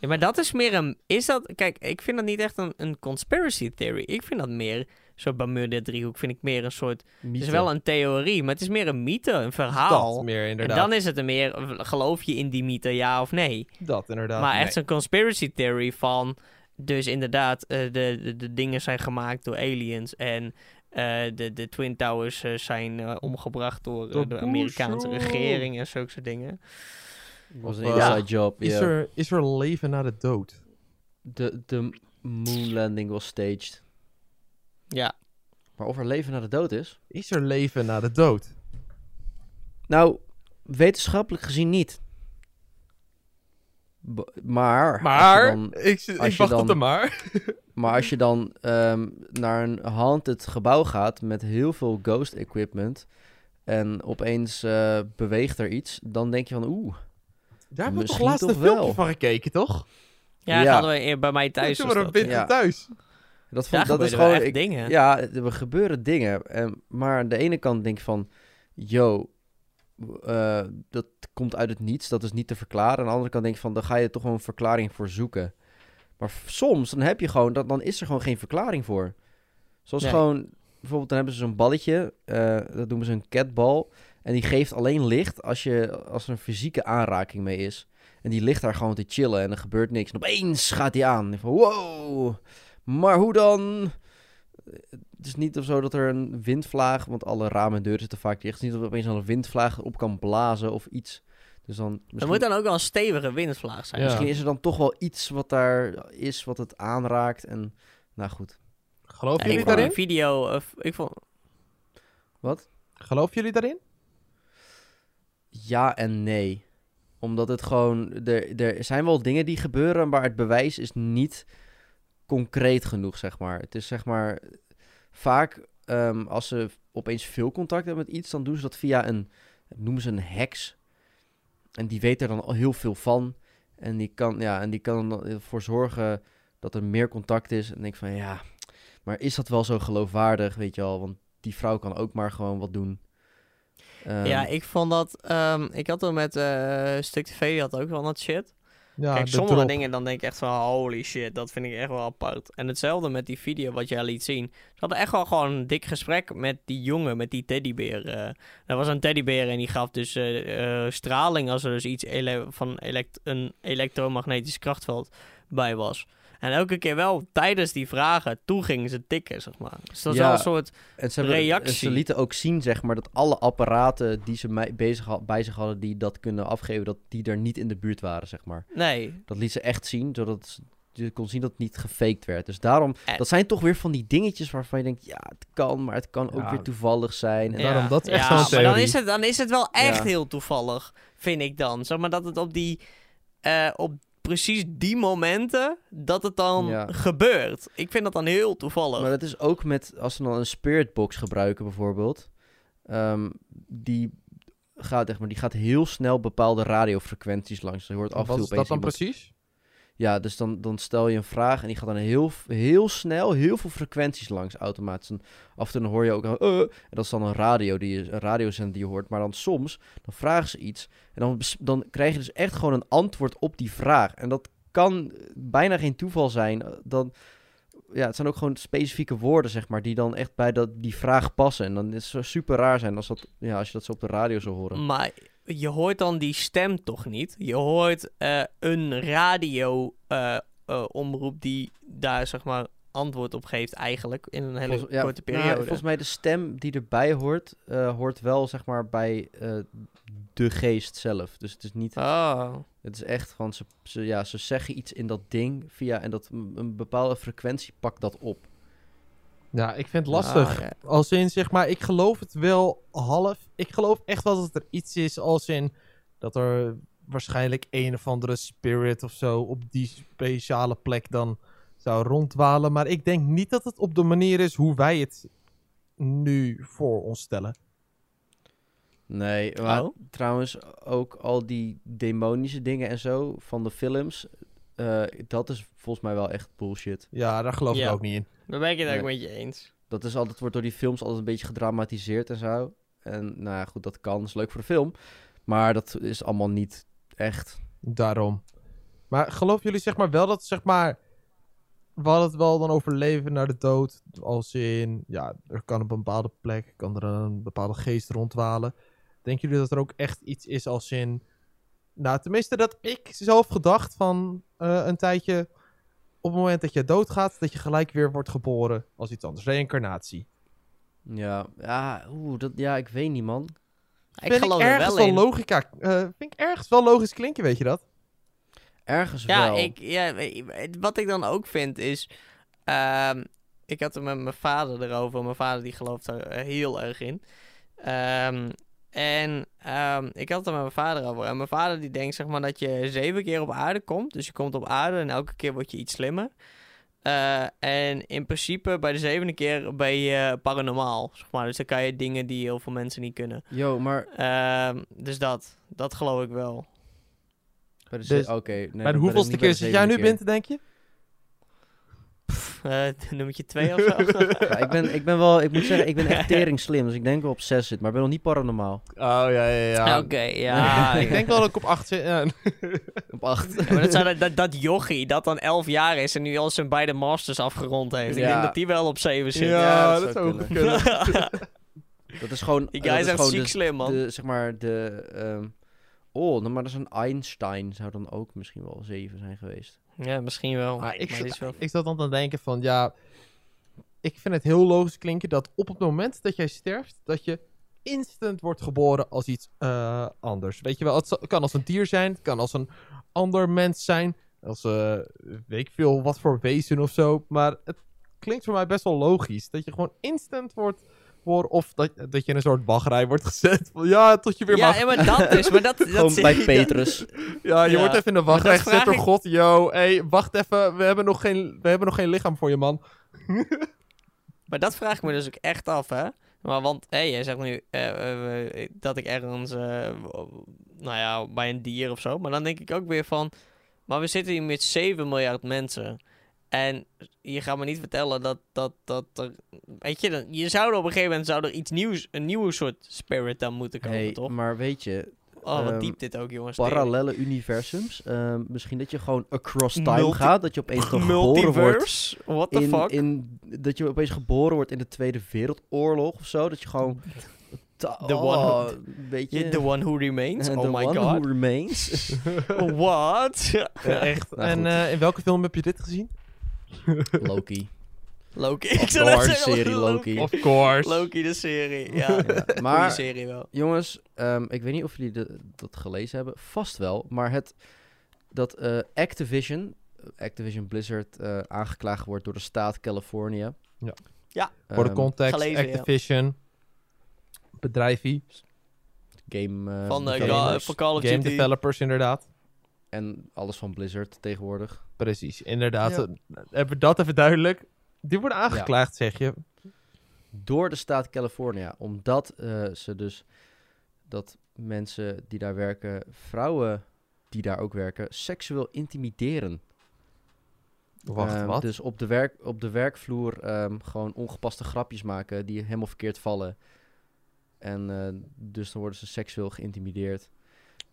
[0.00, 0.96] Ja, maar dat is meer een...
[1.06, 1.52] Is dat...
[1.54, 4.02] Kijk, ik vind dat niet echt een, een conspiracy theory.
[4.02, 4.86] Ik vind dat meer...
[5.14, 7.02] Zo'n Bermuda-driehoek vind ik meer een soort...
[7.20, 10.14] Het is wel een theorie, maar het is meer een mythe, een verhaal.
[10.14, 10.76] Dat meer en inderdaad.
[10.76, 11.54] dan is het er meer...
[11.76, 13.66] Geloof je in die mythe, ja of nee?
[13.78, 14.40] Dat inderdaad.
[14.40, 14.62] maar Nee.
[14.62, 16.36] echt zo'n conspiracy theory van...
[16.76, 20.54] Dus inderdaad, eh, de, de, de dingen zijn gemaakt door aliens en...
[20.88, 21.04] eh,
[21.34, 26.60] de, de Twin Towers eh, zijn omgebracht door, de Amerikaanse regering en zulke soort dingen.
[27.54, 28.62] Was een inside eh, job.
[28.62, 28.80] Is, ja.
[28.80, 30.62] er, is er leven na de dood?
[31.20, 33.82] De, de moon landing was staged.
[34.88, 35.12] Ja,
[35.76, 37.00] Maar of er leven na de dood is?
[37.06, 38.54] Is er leven na de dood?
[39.86, 40.18] Nou,
[40.62, 42.00] wetenschappelijk gezien niet.
[44.14, 47.22] B- maar, als je Maar, dan- ik, ik wacht dan- op de maar.
[47.74, 53.06] Maar als je dan ehm, naar een haunted gebouw gaat met heel veel ghost equipment
[53.64, 56.96] en opeens eh, beweegt er iets, dan denk je van oeh.
[57.68, 59.86] Daar hebben we toch laatst een filmpje van gekeken, toch?
[60.38, 60.72] ja, dat Ja.
[60.72, 61.78] hadden we eer- bij mij thuis.
[61.78, 62.44] Toen we binnen Ja.
[62.44, 62.88] thuis.
[63.50, 64.32] Dat, vond, dat is gewoon.
[64.32, 64.88] echt ik- dingen.
[64.88, 66.42] ja, er gebeuren dingen.
[66.42, 68.28] En, maar aan de ene kant denk ik van,
[68.74, 69.30] yo,
[70.22, 70.60] eh,
[70.90, 72.98] dat komt uit het niets, dat is niet te verklaren.
[72.98, 75.08] Aan de andere kant denk ik van, dan ga je toch gewoon een verklaring voor
[75.08, 75.54] zoeken.
[76.18, 79.14] Maar soms, dan heb je gewoon, dat, dan is er gewoon geen verklaring voor.
[79.82, 80.12] Zoals Nee.
[80.12, 80.48] gewoon,
[80.80, 83.92] bijvoorbeeld dan hebben ze zo'n balletje, eh, dat noemen ze een catbal.
[84.22, 87.88] En die geeft alleen licht als, je, als er een fysieke aanraking mee is.
[88.22, 90.10] En die ligt daar gewoon te chillen en er gebeurt niks.
[90.10, 91.32] En opeens gaat die aan.
[91.32, 92.34] En van, wow,
[92.84, 93.90] maar hoe dan?
[95.16, 98.18] Het is niet of zo dat er een windvlaag, want alle ramen en deuren zitten
[98.18, 98.54] vaak dicht.
[98.54, 101.22] Het is niet dat er opeens al een windvlaag op kan blazen of iets.
[101.66, 104.00] Dus dan, Er misschien, moet dan ook wel een stevige windvlaag zijn.
[104.02, 104.06] Ja.
[104.06, 107.44] misschien is er dan toch wel iets wat daar is, wat het aanraakt.
[107.44, 107.74] En
[108.14, 108.58] nou goed.
[109.02, 109.84] Geloven Ja, jullie daarin?
[109.84, 110.48] een video...
[110.48, 111.10] eh, ik vond,
[112.40, 112.68] Wat?
[112.94, 113.78] Geloven jullie daarin?
[115.48, 116.64] Ja en nee.
[117.18, 118.12] Omdat het gewoon.
[118.12, 121.46] Er, er zijn wel dingen die gebeuren, maar het bewijs is niet
[122.26, 123.58] concreet genoeg, zeg maar.
[123.60, 124.42] Het is zeg maar.
[125.10, 129.08] Vaak ehm, als ze opeens veel contact hebben met iets, dan doen ze dat via
[129.08, 129.30] een.
[129.76, 130.76] noemen ze een heks.
[131.72, 133.34] En die weet er dan al heel veel van.
[133.76, 136.22] En die kan, ja, en die kan er ervoor zorgen
[136.58, 137.70] dat er meer contact is.
[137.70, 138.42] En ik denk van ja.
[139.02, 141.00] Maar is dat wel zo geloofwaardig, weet je wel?
[141.00, 143.00] Want die vrouw kan ook maar gewoon wat doen.
[144.08, 145.22] Ehm, ja, ik vond dat...
[145.22, 148.54] ehm, ik had er met eh Stuk TV, die had ook wel dat shit.
[149.00, 149.68] Ja, Kijk, sommige drop.
[149.68, 152.54] dingen dan denk ik echt van holy shit, dat vind ik echt wel apart.
[152.54, 154.50] En hetzelfde met die video wat jij liet zien.
[154.52, 158.06] Ze hadden echt wel gewoon een dik gesprek met die jongen, met die teddybeer.
[158.08, 158.28] eh.
[158.66, 162.46] er was een teddybeer en die gaf dus eh, straling als er dus iets ele-
[162.48, 165.08] van elekt een elektromagnetisch krachtveld
[165.48, 166.06] bij was.
[166.38, 169.78] En elke keer wel tijdens die vragen, toen gingen ze tikken, zeg maar.
[169.84, 170.24] Dus dat is Ja.
[170.26, 170.70] wel een soort...
[170.96, 171.68] En ze, hebben- reactie.
[171.72, 175.26] en ze lieten ook zien, zeg maar, dat alle apparaten die ze mij bezig had,
[175.26, 178.28] bij zich hadden, die dat kunnen afgeven, dat die er niet in de buurt waren,
[178.28, 178.66] zeg maar.
[178.74, 180.62] Nee, Dat liet ze echt zien, zodat ze-
[180.92, 182.46] je kon zien dat het niet gefaked werd.
[182.46, 185.46] Dus daarom, En- dat zijn toch weer van die dingetjes waarvan je denkt, ja, het
[185.52, 186.50] kan, maar het kan ook Ja.
[186.50, 187.52] weer toevallig zijn.
[187.54, 187.64] En Ja.
[187.72, 188.82] daarom, dat echt ja, zo'n maar dan theorie.
[188.82, 190.02] is, het, dan is het wel echt Ja.
[190.04, 191.84] heel toevallig, vind ik dan.
[191.84, 192.80] Zeg maar dat het op die...
[193.40, 193.92] eh, op
[194.28, 196.86] precies die momenten dat het dan Ja.
[196.92, 197.68] gebeurt.
[197.74, 199.00] Ik vind dat dan heel toevallig.
[199.00, 202.28] Maar dat is ook met, als ze dan een spirit box gebruiken bijvoorbeeld,
[202.84, 203.30] ehm,
[203.68, 204.10] die
[204.76, 207.86] gaat, echt maar, die gaat heel snel bepaalde radiofrequenties langs.
[207.86, 209.32] Je hoort af en Wat toe is dat dan iemand- precies?
[209.98, 213.32] Ja, dus dan, dan stel je een vraag en die gaat dan heel, heel snel
[213.32, 215.10] heel veel frequenties langs automatisch.
[215.10, 215.20] En
[215.56, 217.90] af en toe hoor je ook een, eh, en dat is dan een radio die
[217.90, 219.08] je, een radiozender die je hoort.
[219.08, 222.74] Maar dan soms, dan vragen ze iets en dan, dan krijg je dus echt gewoon
[222.74, 224.14] een antwoord op die vraag.
[224.14, 226.62] En dat kan bijna geen toeval zijn.
[226.62, 227.12] Eh, Dan,
[227.92, 230.96] ja, het zijn ook gewoon specifieke woorden, zeg maar, die dan echt bij dat, die
[230.96, 231.66] vraag passen.
[231.66, 234.00] En dan is het super raar zijn als, dat, ja, als je dat zo op
[234.00, 234.86] de radio zou horen.
[234.86, 235.10] Maar
[235.56, 237.34] je hoort dan die stem toch niet?
[237.38, 243.72] Je hoort eh, een radio eh, eh, omroep die daar zeg maar antwoord op geeft
[243.72, 245.60] eigenlijk in een hele Volgens- ja, korte nou, periode.
[245.60, 247.54] volgens mij de stem die erbij hoort,
[247.96, 249.28] hoort wel zeg maar bij
[250.32, 251.36] de geest zelf.
[251.36, 252.54] Dus het is niet, Oh.
[252.82, 256.10] het is echt gewoon, ze, ze, ja, ze zeggen iets in dat ding via, en
[256.10, 258.46] dat een bepaalde frequentie pakt dat op.
[259.50, 260.56] Ja, ik vind het lastig.
[260.56, 260.72] Ah, ja.
[260.88, 263.38] Als in, zeg maar, ik geloof het wel half.
[263.54, 265.72] Ik geloof echt wel dat er iets is als in
[266.18, 271.38] dat er waarschijnlijk een of andere spirit of zo op die speciale plek dan
[271.76, 272.72] zou rondwalen.
[272.72, 275.28] Maar ik denk niet dat het op de manier is hoe wij het
[275.96, 277.56] nu voor ons stellen.
[279.06, 279.96] Nee, maar Oh.
[280.10, 284.26] trouwens ook al die demonische dingen en zo van de films,
[284.78, 287.06] eh, dat is volgens mij wel echt bullshit.
[287.10, 288.26] Ja, daar geloof ik ook niet in.
[288.46, 289.72] Daar ben ik het ook met je eens.
[289.88, 292.74] Dat is altijd, wordt door die films altijd een beetje gedramatiseerd en zo.
[292.98, 294.92] En nou ja, goed, dat kan, is leuk voor de film.
[295.44, 297.58] Maar dat is allemaal niet echt.
[297.80, 298.42] Daarom.
[299.08, 300.98] Maar geloven jullie zeg maar wel dat, zeg maar...
[301.94, 304.02] We hadden het wel dan over leven naar de dood.
[304.20, 308.74] Als in, ja, er kan op een bepaalde plek, kan er een bepaalde geest rondwalen.
[309.22, 311.22] Denken jullie dat er ook echt iets is als in...
[311.98, 315.48] Nou, tenminste dat ik zelf gedacht van eh, een tijdje...
[316.20, 319.46] Op het moment dat je doodgaat, dat je gelijk weer wordt geboren als iets anders.
[319.46, 320.26] Reïncarnatie.
[321.02, 323.48] Ja, ja, oeh, dat, ja, ik weet niet, man.
[324.14, 325.14] Ik vind geloof ik er ergens wel wel in.
[325.14, 325.70] logica.
[325.80, 327.82] eh, vind ik ergens wel logisch klinken, weet je dat?
[328.84, 329.58] Ergens Ja, wel.
[329.58, 330.14] ik, ja,
[330.80, 332.10] wat ik dan ook vind is...
[332.64, 333.24] ehm,
[333.64, 335.22] ik had het met mijn vader erover.
[335.22, 337.22] Mijn vader die gelooft er heel erg in.
[337.76, 338.50] Ehm,
[338.90, 341.24] en ehm, ik had het er met mijn vader over.
[341.24, 344.12] En mijn vader die denkt zeg maar dat je zeven keer op aarde komt.
[344.12, 346.28] Dus je komt op aarde en elke keer word je iets slimmer.
[347.02, 351.10] Eh, en in principe bij de zevende keer ben je paranormaal.
[351.14, 351.46] Zeg maar.
[351.46, 353.44] Dus dan kan je dingen die heel veel mensen niet kunnen.
[353.48, 356.66] Yo, maar Ehm, dus dat, dat geloof ik wel.
[358.06, 360.58] Dus- Oké, nee, maar hoeveelste keer zit jij nu bent, denk je?
[362.64, 364.18] Eh nummertje twee of zo.
[364.48, 366.86] Ja, ik, ben, ik ben wel, ik moet zeggen, ik ben echt tering slim.
[366.86, 368.82] Dus ik denk wel op 6 zit, maar ik ben nog niet paranormaal.
[368.94, 369.98] Oh, ja, ja, ja.
[369.98, 370.94] Oké, ja.
[370.94, 372.02] ik denk wel dat ik op 8 zit.
[372.02, 372.24] ja.
[373.10, 373.54] Op 8.
[373.54, 376.36] Ja, maar dat, zou dat, dat, dat jochie dat dan 11 jaar is en nu
[376.36, 378.16] al zijn beide masters afgerond heeft.
[378.16, 379.48] Ik denk dat die wel op 7 zit.
[379.48, 380.82] Ja, dat dat zou zou kunnen.
[380.82, 381.30] kunnen.
[382.20, 382.68] Dat is gewoon.
[382.70, 383.92] die dat guy is echt gewoon ziek de- slim, man.
[383.92, 385.04] De, zeg maar de.
[385.14, 385.44] ehm,
[386.12, 387.72] oh, nou, maar dat is een Einstein.
[387.72, 389.78] Zou dan ook misschien wel 7 zijn geweest.
[390.02, 390.78] Ja, misschien wel.
[390.78, 391.54] Maar ik, Maar zat, wel...
[391.58, 392.94] ik zat dan te denken van, ja...
[394.00, 397.00] Ik vind het heel logisch klinken dat op het moment dat jij sterft...
[397.04, 397.40] dat je
[397.82, 400.60] instant wordt geboren als iets eh, anders.
[400.60, 402.68] Weet je wel, het kan als een dier zijn, het kan als een
[403.12, 404.16] ander mens zijn...
[404.42, 404.98] als, eh
[405.46, 407.24] weet ik veel, wat voor wezen of zo.
[407.28, 407.76] Maar het
[408.18, 409.50] klinkt voor mij best wel logisch.
[409.50, 410.82] Dat je gewoon instant wordt...
[411.36, 413.70] Of dat, dat je in een soort wachtrij wordt gezet.
[413.72, 414.78] Van, ja, tot je weer Ja, mag.
[414.78, 415.50] ja, maar dat is...
[415.50, 417.04] Maar dat, dat Gewoon bij je- Petrus.
[417.42, 419.22] Ja, je Ja, wordt even in de wachtrij gezet door God.
[419.24, 420.76] Yo, hey, wacht even.
[420.76, 422.82] We hebben, nog geen, we hebben nog geen lichaam voor je, man.
[424.46, 426.04] Maar dat vraag ik me dus ook echt af, hè.
[426.40, 429.58] Maar want, hé, jij zegt nu eh, eh, dat ik ergens, eh,
[430.78, 432.18] nou ja, bij een dier of zo.
[432.18, 433.30] Maar dan denk ik ook weer van,
[433.84, 435.98] maar we zitten hier met 7 miljard mensen.
[436.48, 436.84] En
[437.20, 439.34] je gaat me niet vertellen dat, dat, dat er,
[439.78, 442.24] weet je, dan- je zou er op een gegeven moment zou er iets nieuws, een
[442.24, 444.28] nieuwe soort spirit dan moeten komen, Hey, toch?
[444.30, 446.56] maar weet je, Oh, wat ehm, diep dit ook, jongens.
[446.56, 448.02] parallele universums.
[448.02, 450.42] ehm, misschien dat je gewoon across time Multi- gaat.
[450.42, 451.54] Dat je opeens toch geboren wordt.
[451.54, 452.16] Multiverse?
[452.24, 452.90] What the In, fuck?
[452.90, 456.48] in, dat je opeens geboren wordt in de Tweede Wereldoorlog of zo.
[456.48, 457.00] Dat je gewoon.
[457.76, 458.78] The oh, one
[459.10, 459.48] weet je.
[459.48, 460.48] The one who remains?
[460.50, 461.04] oh the my one god.
[461.04, 462.12] who remains.
[462.56, 463.54] What?
[463.84, 464.36] echt.
[464.36, 466.08] Nou, en eh, in welke film heb je dit gezien?
[467.22, 467.68] Loki.
[468.34, 468.68] Loki.
[468.68, 470.18] Of Ik zou net course, zeggen, serie Loki.
[470.20, 470.88] Of course.
[470.88, 471.92] Loki, de serie.
[471.94, 473.46] Ja, Ja, Goeie maar serie wel.
[473.50, 476.34] jongens, ehm, ik weet niet of jullie de- dat gelezen hebben.
[476.36, 477.06] Vast wel.
[477.08, 477.54] Maar het,
[478.30, 479.74] dat eh, Activision,
[480.16, 483.50] Activision Blizzard, eh, aangeklaagd wordt door de staat Californië.
[483.78, 483.94] Ja.
[484.28, 484.50] Ja.
[484.68, 485.72] Voor de Ehm, context, gelezen, ja.
[485.78, 486.34] Activision,
[487.60, 488.24] bedrijfie,
[489.28, 491.28] game, eh, Van, de developers van Call of game Duty.
[491.36, 492.28] developers inderdaad.
[492.88, 494.86] en alles van Blizzard tegenwoordig.
[494.98, 495.90] Precies, inderdaad.
[495.96, 496.06] Ja.
[496.50, 497.64] Hebben we dat even duidelijk.
[498.00, 499.34] Die worden aangeklaagd, zeg je.
[500.30, 501.70] Door de staat Californië.
[501.78, 503.24] Omdat eh, ze dus
[504.08, 506.84] dat mensen die daar werken, vrouwen
[507.28, 509.60] die daar ook werken, seksueel intimideren.
[511.02, 511.62] Wacht, Ehm, wat?
[511.62, 516.18] Dus op de, werk, op de werkvloer ehm, gewoon ongepaste grapjes maken die helemaal verkeerd
[516.18, 516.56] vallen.
[517.58, 520.28] En eh, dus dan worden ze seksueel geïntimideerd.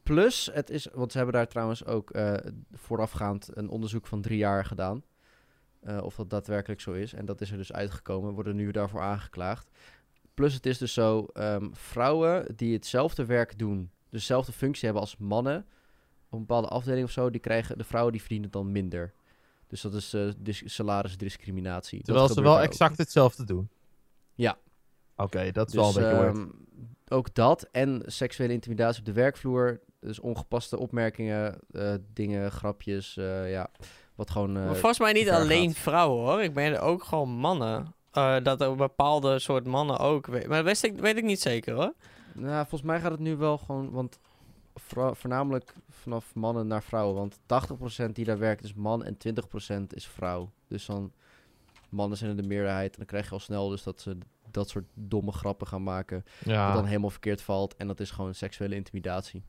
[0.05, 2.33] Plus, het is, want ze hebben daar trouwens ook eh,
[2.71, 5.03] voorafgaand een onderzoek van drie jaar gedaan.
[5.81, 7.13] eh, of dat daadwerkelijk zo is.
[7.13, 9.69] En dat is er dus uitgekomen, worden nu daarvoor aangeklaagd.
[10.33, 15.17] Plus, het is dus zo, ehm, vrouwen die hetzelfde werk doen, dezelfde functie hebben als
[15.17, 15.65] mannen,
[16.25, 19.13] op een bepaalde afdeling of zo, die krijgen, de vrouwen die verdienen dan minder.
[19.67, 21.97] Dus dat is dis- salarisdiscriminatie.
[21.97, 22.63] Dat Terwijl ze wel ook.
[22.63, 23.69] exact hetzelfde doen.
[24.33, 24.57] Ja.
[25.15, 26.49] Oké, dat is Dus, wel een beetje ehm,
[27.07, 29.79] ook dat en seksuele intimidatie op de werkvloer.
[30.05, 33.69] Dus ongepaste opmerkingen, eh, dingen, grapjes, eh, ja.
[34.15, 34.57] Wat gewoon...
[34.57, 35.81] eh, maar volgens mij niet alleen gaat.
[35.81, 36.41] vrouwen hoor.
[36.43, 37.93] Ik ben er ook gewoon mannen.
[38.11, 40.25] Eh, dat er bepaalde soort mannen ook.
[40.25, 41.93] we- Maar dat wist ik, weet ik niet zeker hoor.
[42.33, 44.19] Nou, volgens mij gaat het nu wel gewoon, want
[45.13, 47.15] voornamelijk vanaf mannen naar vrouwen.
[47.15, 50.51] Want 80% die daar werkt is man en 20% is vrouw.
[50.67, 51.11] Dus dan
[51.89, 54.17] mannen zijn er de meerderheid en dan krijg je al snel dus dat ze
[54.51, 56.23] dat soort domme grappen gaan maken.
[56.25, 57.75] Wat Ja, dan helemaal verkeerd valt.
[57.75, 59.43] En dat is gewoon seksuele intimidatie.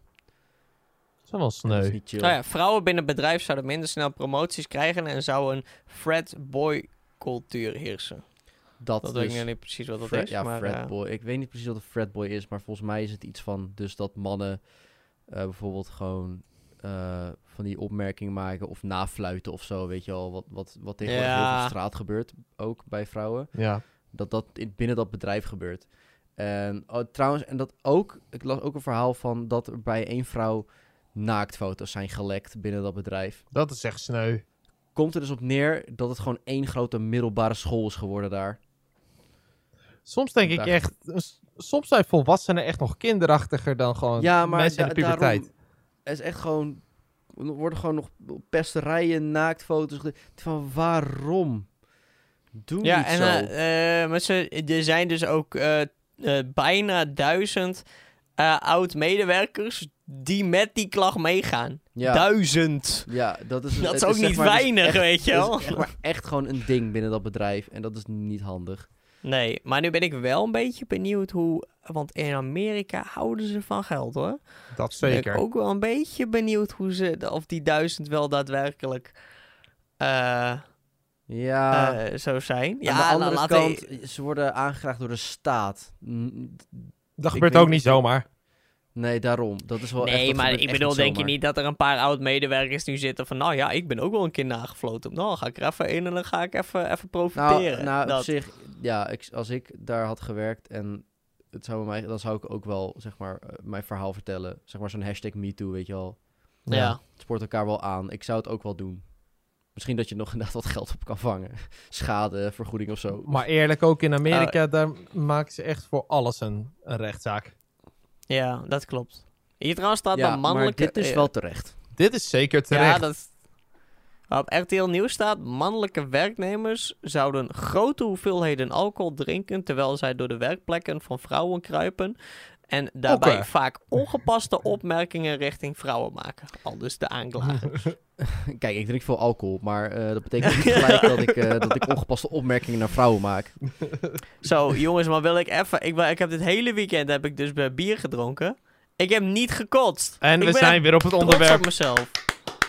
[1.31, 2.01] Dat is wel sneu.
[2.21, 6.35] Nou ja, vrouwen binnen het bedrijf zouden minder snel promoties krijgen en zou een frat
[6.39, 8.25] boy cultuur heersen.
[8.79, 10.31] dat Dat dus, weet ik niet precies wat dat frat- is.
[10.31, 11.09] ja, maar, fratboy.
[11.09, 13.73] Ik weet niet precies wat een fratboy is, maar volgens mij is het iets van...
[13.75, 14.61] Dus dat mannen
[15.25, 16.43] eh, bijvoorbeeld gewoon
[16.81, 20.33] eh, van die opmerkingen maken of nafluiten of zo, weet je wel.
[20.33, 21.63] Wat, wat, wat tegenwoordig heel veel Ja.
[21.63, 23.49] op straat gebeurt, ook bij vrouwen.
[23.53, 23.83] Ja.
[24.11, 25.87] dat dat in, binnen dat bedrijf gebeurt.
[26.35, 30.07] En oh, trouwens, en dat ook, ik las ook een verhaal van dat er bij
[30.07, 30.67] één vrouw
[31.17, 33.45] naaktfoto's zijn gelekt binnen dat bedrijf.
[33.51, 34.39] Dat is echt sneu.
[34.93, 38.61] Komt er dus op neer dat het gewoon één grote middelbare school is geworden daar.
[40.03, 40.93] Soms denk ik echt...
[41.57, 45.53] Soms zijn volwassenen echt nog kinderachtiger dan gewoon ja, maar mensen in de puberteit.
[46.03, 46.81] er is echt gewoon,
[47.37, 48.09] er worden gewoon nog
[48.51, 50.01] pesterijen, naaktfoto's.
[50.35, 51.67] Van waarom?
[52.53, 53.23] Doe Ja, niet en zo.
[53.23, 55.89] eh, eh, maar ze, er zijn dus ook eh, eh,
[56.55, 57.83] bijna duizend
[58.37, 61.81] eh, oud-medewerkers die met die klacht meegaan.
[61.93, 63.07] ja, Duizend!
[63.11, 65.61] ja, dat is, Dat is ook niet maar, is weinig, echt- weet je wel.
[65.61, 67.67] echt, maar echt gewoon een ding binnen dat bedrijf.
[67.69, 68.89] En dat is niet handig.
[69.21, 71.67] Nee, maar nu ben ik wel een beetje benieuwd hoe...
[71.81, 74.39] Want in Amerika houden ze van geld, hoor.
[74.77, 75.35] Dat Ben zeker.
[75.35, 77.17] ik ook wel een beetje benieuwd hoe ze...
[77.31, 79.13] Of die duizend wel daadwerkelijk...
[79.97, 80.53] eh,
[81.27, 82.77] Ja, eh, zo zijn.
[82.81, 85.93] Ja, Aan de dan andere laten- kant, ze worden aangevraagd door de staat.
[87.17, 88.27] Dat gebeurt weet ook niet zomaar.
[88.93, 89.59] Nee, daarom.
[89.67, 91.99] Dat is wel echt, Nee, maar ik bedoel, denk je niet dat er een paar
[91.99, 93.37] oud-medewerkers nu zitten van...
[93.37, 95.15] Nou ja, ik ben ook wel een keer nagefloten.
[95.15, 97.85] Nou, dan ga ik er even in en dan ga ik even, even profiteren.
[97.85, 98.49] Nou, nou op zich,
[98.81, 101.05] ja, ik, als ik daar had gewerkt en
[101.51, 104.59] het zou mij, dan zou ik ook wel, zeg maar, eh, mijn verhaal vertellen.
[104.65, 106.19] Zeg maar zo'n hashtag MeToo, weet je wel.
[106.65, 106.91] ja.
[106.91, 108.11] Het spoort elkaar wel aan.
[108.11, 109.03] Ik zou het ook wel doen.
[109.77, 111.51] Misschien dat je nog inderdaad wat geld op kan vangen.
[111.89, 113.23] Schade, vergoeding of zo.
[113.27, 114.71] Maar eerlijk, ook in Amerika, Oh.
[114.71, 117.57] daar maken ze echt voor alles een, een rechtszaak.
[118.21, 119.27] ja, dat klopt.
[119.59, 120.83] Hier trouwens staat ja, dan mannelijke...
[120.83, 121.77] maar dit is eh, wel terecht.
[121.95, 122.93] Dit is zeker terecht.
[122.93, 123.29] Ja, dat...
[124.29, 125.39] Op RTL Nieuws staat...
[125.39, 129.65] Mannelijke werknemers zouden grote hoeveelheden alcohol drinken...
[129.65, 132.17] terwijl zij door de werkplekken van vrouwen kruipen...
[132.67, 136.47] en daarbij vaak ongepaste opmerkingen richting vrouwen maken.
[136.63, 137.71] Al dus de aanklager.
[138.59, 141.75] Kijk, ik drink veel alcohol, maar eh, dat betekent niet gelijk dat ik, eh, dat
[141.75, 143.53] ik ongepaste opmerkingen naar vrouwen maak.
[144.41, 145.81] Zo, jongens, maar wil ik even...
[145.83, 148.57] Ik, ben- ik heb dit hele weekend heb ik dus bij bier gedronken.
[148.97, 150.17] Ik heb niet gekotst.
[150.21, 151.59] En ik we ben zijn weer op het trots onderwerp.
[151.59, 152.11] op mezelf.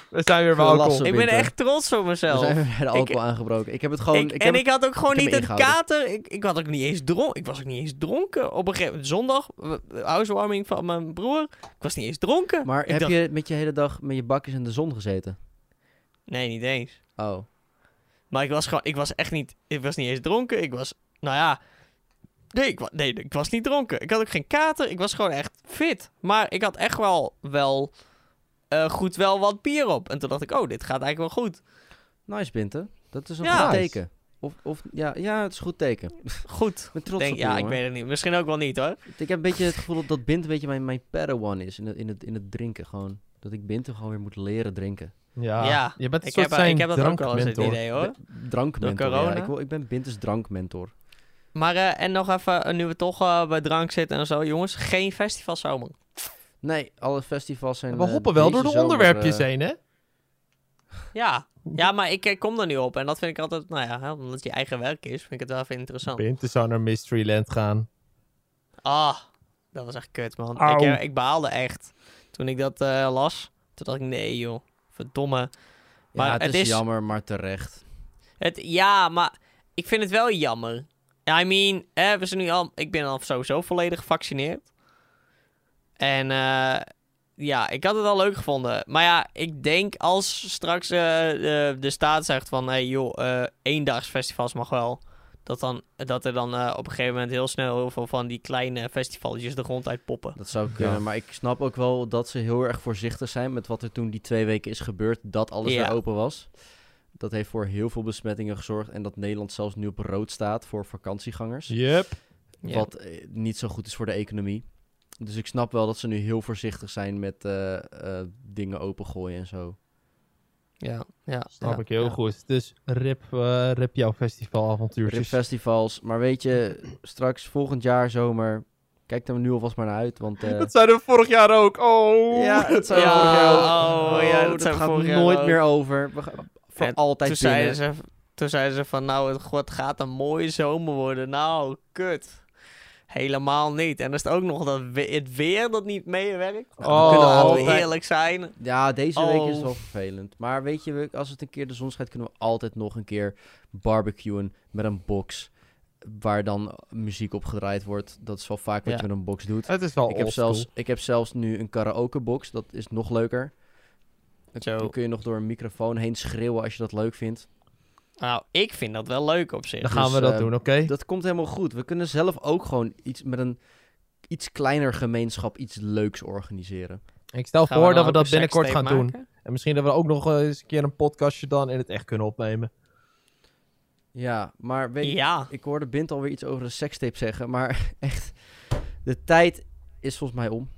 [0.09, 0.91] We zijn weer bij Gelassen.
[0.91, 1.05] alcohol.
[1.05, 2.39] Ik ben echt trots op We mezelf.
[2.39, 3.73] zijn weer bij de alcohol aangebroken.
[3.73, 4.19] Ik heb het gewoon...
[4.19, 5.65] Ik- ik en heb ik had ook gewoon niet ingehouden.
[5.67, 6.07] kater.
[6.07, 7.39] Ik, ik had ook niet eens dronken.
[7.41, 8.51] Ik was ook niet eens dronken.
[8.53, 9.47] Op een gegeven moment, zondag,
[10.03, 11.41] housewarming van mijn broer.
[11.61, 12.65] Ik was niet eens dronken.
[12.65, 14.93] Maar Ik heb dacht- je met je hele dag met je bakjes in de zon
[14.93, 15.37] gezeten?
[16.25, 17.01] Nee, niet eens.
[17.15, 17.37] Oh.
[18.27, 20.61] Maar ik was gewoon, ik was echt niet, ik was niet eens dronken.
[20.63, 21.59] Ik was, nou ja,
[22.49, 24.01] nee ik, nee, ik was niet dronken.
[24.01, 24.89] Ik had ook geen kater.
[24.89, 26.11] Ik was gewoon echt fit.
[26.19, 27.91] Maar ik had echt wel, wel,
[28.67, 30.09] eh, goed wel wat bier op.
[30.09, 31.61] En toen dacht ik, oh, dit gaat eigenlijk wel goed.
[32.25, 32.87] Nice, Binte.
[33.09, 33.63] Dat is een Ja.
[33.63, 34.09] goed teken.
[34.39, 36.11] Of, of, ja, ja, het is een goed teken.
[36.47, 36.83] Goed.
[36.85, 38.05] Ik ben trots Denk, op je, ja, ik weet het niet.
[38.05, 38.95] Misschien ook wel niet hoor.
[39.17, 41.79] Ik heb een beetje het gevoel dat, dat Bint een beetje mijn, mijn padawan is
[41.79, 42.85] in het, in, het, in het drinken.
[42.85, 43.19] Gewoon.
[43.39, 45.13] Dat ik Binte gewoon weer moet leren drinken.
[45.33, 45.65] Ja.
[45.65, 47.87] Ja, je bent Ik soort heb, zijn ik heb dat ook wel eens het drankmentor.
[47.87, 48.11] idee hoor.
[48.49, 49.17] Drankmentor, ja.
[49.17, 49.35] corona?
[49.35, 50.89] Ik, wil, ik ben Bintes drankmentor.
[51.51, 54.75] Maar eh, en nog even, eh, nu we toch bij drank zitten en zo, jongens,
[54.75, 55.89] geen festivalzomer.
[56.67, 57.97] Nee, alle festivals zijn...
[57.97, 59.73] We eh, hoppen wel door de zomer, onderwerpjes eh, heen, hè?
[61.13, 61.47] Ja.
[61.75, 63.99] ja, maar ik eh, kom er nu op en dat vind ik altijd, nou ja,
[63.99, 66.17] hè, omdat het je eigen werk is, vind ik het wel even interessant.
[66.17, 67.89] Binte zou naar Mysteryland gaan.
[68.81, 69.17] Ah,
[69.71, 70.55] dat was echt kut, man.
[70.71, 71.93] Ik, eh, ik baalde echt
[72.31, 73.51] toen ik dat eh, las.
[73.73, 75.37] Toen dacht ik, nee joh, verdomme.
[75.39, 75.49] Ja,
[76.11, 77.85] Maar het, het is, is- jammer, maar terecht.
[78.37, 79.33] Het, ja, maar
[79.73, 80.85] ik vind het wel jammer.
[81.39, 84.71] I mean, hè, we zijn nu al, ik ben al sowieso volledig gevaccineerd.
[85.97, 86.81] En eh,
[87.35, 88.83] ja, ik had het al leuk gevonden.
[88.85, 92.67] Maar ja, ik denk als straks eh, de, de staat zegt van...
[92.67, 95.01] Hey joh, eh eendagsfestivals mag wel.
[95.43, 98.27] Dat, dan, dat er dan eh, op een gegeven moment heel snel heel veel van
[98.27, 100.33] die kleine festivalletjes de grond uit poppen.
[100.37, 100.99] Dat zou kunnen, Ja.
[100.99, 104.09] maar ik snap ook wel dat ze heel erg voorzichtig zijn met wat er toen
[104.09, 105.81] die twee weken is gebeurd, dat alles Ja.
[105.87, 106.49] weer open was.
[107.11, 110.65] Dat heeft voor heel veel besmettingen gezorgd en dat Nederland zelfs nu op rood staat
[110.65, 111.67] voor vakantiegangers.
[111.67, 112.07] Yep.
[112.59, 114.65] Wat niet zo goed is voor de economie.
[115.17, 119.39] Dus ik snap wel dat ze nu heel voorzichtig zijn met eh, eh, dingen opengooien
[119.39, 119.75] en zo.
[120.73, 121.41] Ja, ja.
[121.49, 122.09] Snap ja, ik heel ja.
[122.09, 122.47] goed.
[122.47, 125.27] Dus rip, eh, rip jouw festivalavontuurtjes.
[125.27, 128.63] festivals, maar weet je, straks volgend jaar zomer,
[129.05, 130.43] kijk er nu alvast maar naar uit, want...
[130.43, 131.79] eh, Dat zeiden we vorig jaar ook.
[131.79, 132.43] Oh.
[132.43, 134.11] Ja, dat zou Ja, vorig jaar ook.
[134.21, 135.45] oh, ja, dat dat zou gaat vorig jaar nooit ook.
[135.45, 136.11] meer over.
[136.13, 137.75] We gaan voor En altijd Toen binnen.
[137.75, 138.03] zeiden ze,
[138.33, 141.29] toen zeiden ze van, nou, het gaat een mooie zomer worden.
[141.29, 142.45] Nou, kut.
[143.07, 143.99] Helemaal niet.
[143.99, 146.77] En dan is het ook nog dat we- het weer dat niet meewerkt.
[146.77, 148.51] Nou, Oh, we kunnen we altijd- eerlijk zijn.
[148.61, 149.63] Ja, deze week is het Oh.
[149.63, 150.35] wel vervelend.
[150.37, 152.95] Maar weet je, we- als het een keer de zon schijnt, kunnen we altijd nog
[152.95, 153.33] een keer
[153.69, 155.51] barbecuen met een box.
[156.19, 158.17] Waar dan muziek op gedraaid wordt.
[158.21, 158.99] Dat is wel vaak wat Ja.
[159.01, 159.67] je met een box doet.
[159.67, 162.51] Het is wel Ik heb, zelfs, ik heb zelfs nu een karaoke box.
[162.51, 163.53] Dat is nog leuker.
[164.51, 167.47] Dan kun je nog door een microfoon heen schreeuwen als je dat leuk vindt.
[168.17, 169.81] Nou, ik vind dat wel leuk op zich.
[169.81, 170.85] Dan gaan Dus, we dat eh, doen, oké?
[170.85, 171.73] Dat komt helemaal goed.
[171.73, 173.59] We kunnen zelf ook gewoon iets met een
[174.27, 177.01] iets kleiner gemeenschap iets leuks organiseren.
[177.29, 179.13] Ik stel Gaan voor dat we dat binnenkort gaan doen.
[179.43, 181.89] En misschien dat we ook nog eh, eens een keer een podcastje dan in het
[181.89, 182.71] echt kunnen opnemen.
[184.11, 185.47] Ja, maar weet je, Ja.
[185.49, 188.31] ik hoorde Bint alweer iets over een sekstape zeggen, maar echt,
[189.03, 189.65] de tijd
[189.99, 190.69] is volgens mij om.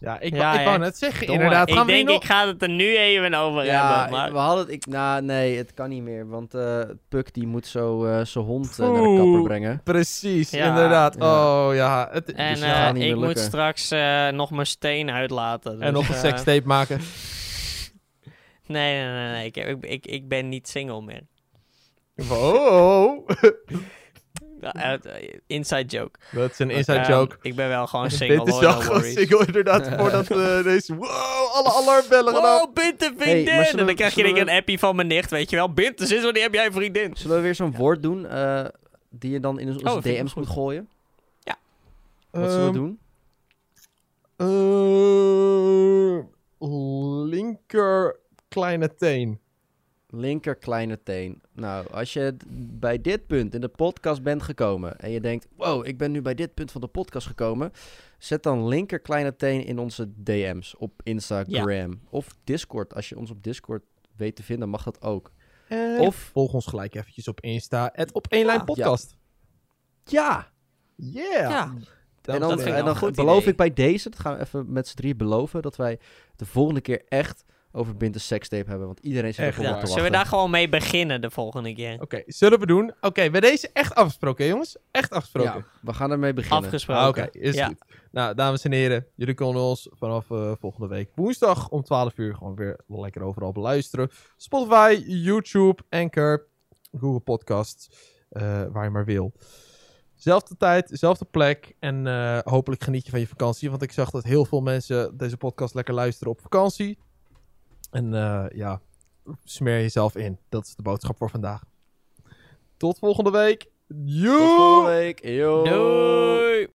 [0.00, 1.68] Ja, ik, Ja, ik wou net zeggen, inderdaad.
[1.68, 2.16] ik Gaan we denk, nog...
[2.16, 4.18] ik ga het er nu even over Ja, hebben.
[4.18, 4.32] Maar...
[4.32, 7.66] we hadden het, ik, nou nee, het kan niet meer, want eh Puck die moet
[7.66, 9.80] zo eh, zijn hond eh, naar de kapper brengen.
[9.84, 10.68] Precies, Ja.
[10.68, 11.16] inderdaad.
[11.18, 11.66] Ja.
[11.66, 12.08] Oh ja.
[12.12, 15.72] Het, En Dus ik moet straks eh, nog mijn steen uitlaten.
[15.72, 17.00] en dus, nog een eh, sekstape maken.
[18.66, 19.30] Nee, nee, nee.
[19.32, 19.46] nee.
[19.46, 21.22] Ik, ik, ik, ik ben niet single meer.
[22.14, 23.28] Wow.
[24.72, 26.18] Eh, inside joke.
[26.32, 27.36] Dat is een inside Ehm, joke.
[27.42, 28.44] Ik ben wel gewoon single.
[28.44, 29.88] Dit is wel no gewoon single inderdaad.
[30.00, 30.94] Voordat we deze...
[30.94, 31.08] Wow,
[31.52, 32.58] alle alarmbellen gedaan.
[32.58, 33.54] Wow, een Hey, vriendin!
[33.54, 35.72] en dan we- krijg je denk we- een appie van mijn nicht, weet je wel.
[35.72, 37.16] Bint, sinds wanneer heb jij een vriendin?
[37.16, 38.64] Zullen we weer zo'n woord doen eh,
[39.10, 40.88] die je dan in onze Oh, ik DM's moet gooien?
[41.40, 41.56] Ja.
[42.30, 42.98] Wat zullen we Ehm, doen?
[44.36, 46.18] eh,
[47.28, 48.16] linker
[48.48, 49.38] kleine teen.
[50.18, 51.42] Linker kleine teen.
[51.52, 52.36] Nou, als je
[52.80, 56.22] bij dit punt in de podcast bent gekomen en je denkt, wow, ik ben nu
[56.22, 57.70] bij dit punt van de podcast gekomen,
[58.18, 62.94] zet dan linker kleine teen in onze DM's op Instagram of Discord.
[62.94, 63.82] Als je ons op Discord
[64.16, 65.32] weet te vinden, mag dat ook.
[65.68, 67.90] En Of- volg ons gelijk eventjes op Insta.
[67.92, 68.64] Het op één lijn Ja.
[68.64, 69.16] podcast.
[70.04, 70.52] Ja!
[70.96, 71.50] Yeah.
[71.50, 71.62] Ja.
[71.64, 73.50] en dat dan, en dan beloof idee.
[73.50, 75.98] ik bij deze, dat gaan we even met z'n drie beloven, dat wij
[76.36, 77.44] de volgende keer echt
[77.76, 78.86] over Bint een sekstape hebben.
[78.86, 79.80] Want iedereen zit Echt erop waar.
[79.80, 80.12] te Zullen we wachten.
[80.30, 82.00] daar gewoon mee beginnen de volgende keer?
[82.00, 82.92] Oké, zullen we doen?
[83.00, 84.76] Oké, bij deze echt afgesproken, hè, jongens.
[84.90, 85.54] Echt afgesproken.
[85.54, 86.64] Ja, we gaan ermee beginnen.
[86.64, 87.02] Afgesproken.
[87.02, 87.66] Ah, Oké, is Ja.
[87.66, 87.82] goed.
[88.10, 92.34] Nou, dames en heren, jullie kunnen ons vanaf eh, volgende week woensdag om 12 uur
[92.34, 94.10] gewoon weer lekker overal beluisteren.
[94.36, 96.46] Spotify, YouTube, Anchor,
[96.98, 97.88] Google Podcasts,
[98.28, 99.32] eh, waar je maar wil.
[100.14, 103.70] Zelfde tijd, zelfde plek en eh, hopelijk geniet je van je vakantie.
[103.70, 106.98] Want ik zag dat heel veel mensen deze podcast lekker luisteren op vakantie.
[107.94, 108.80] En eh, ja,
[109.44, 110.38] smeer jezelf in.
[110.48, 111.64] Dat is de boodschap voor vandaag.
[112.76, 113.70] Tot volgende week.
[113.88, 114.56] Tot Joe!
[114.56, 115.24] volgende week.
[115.24, 115.64] Yo.
[115.64, 116.68] Doei!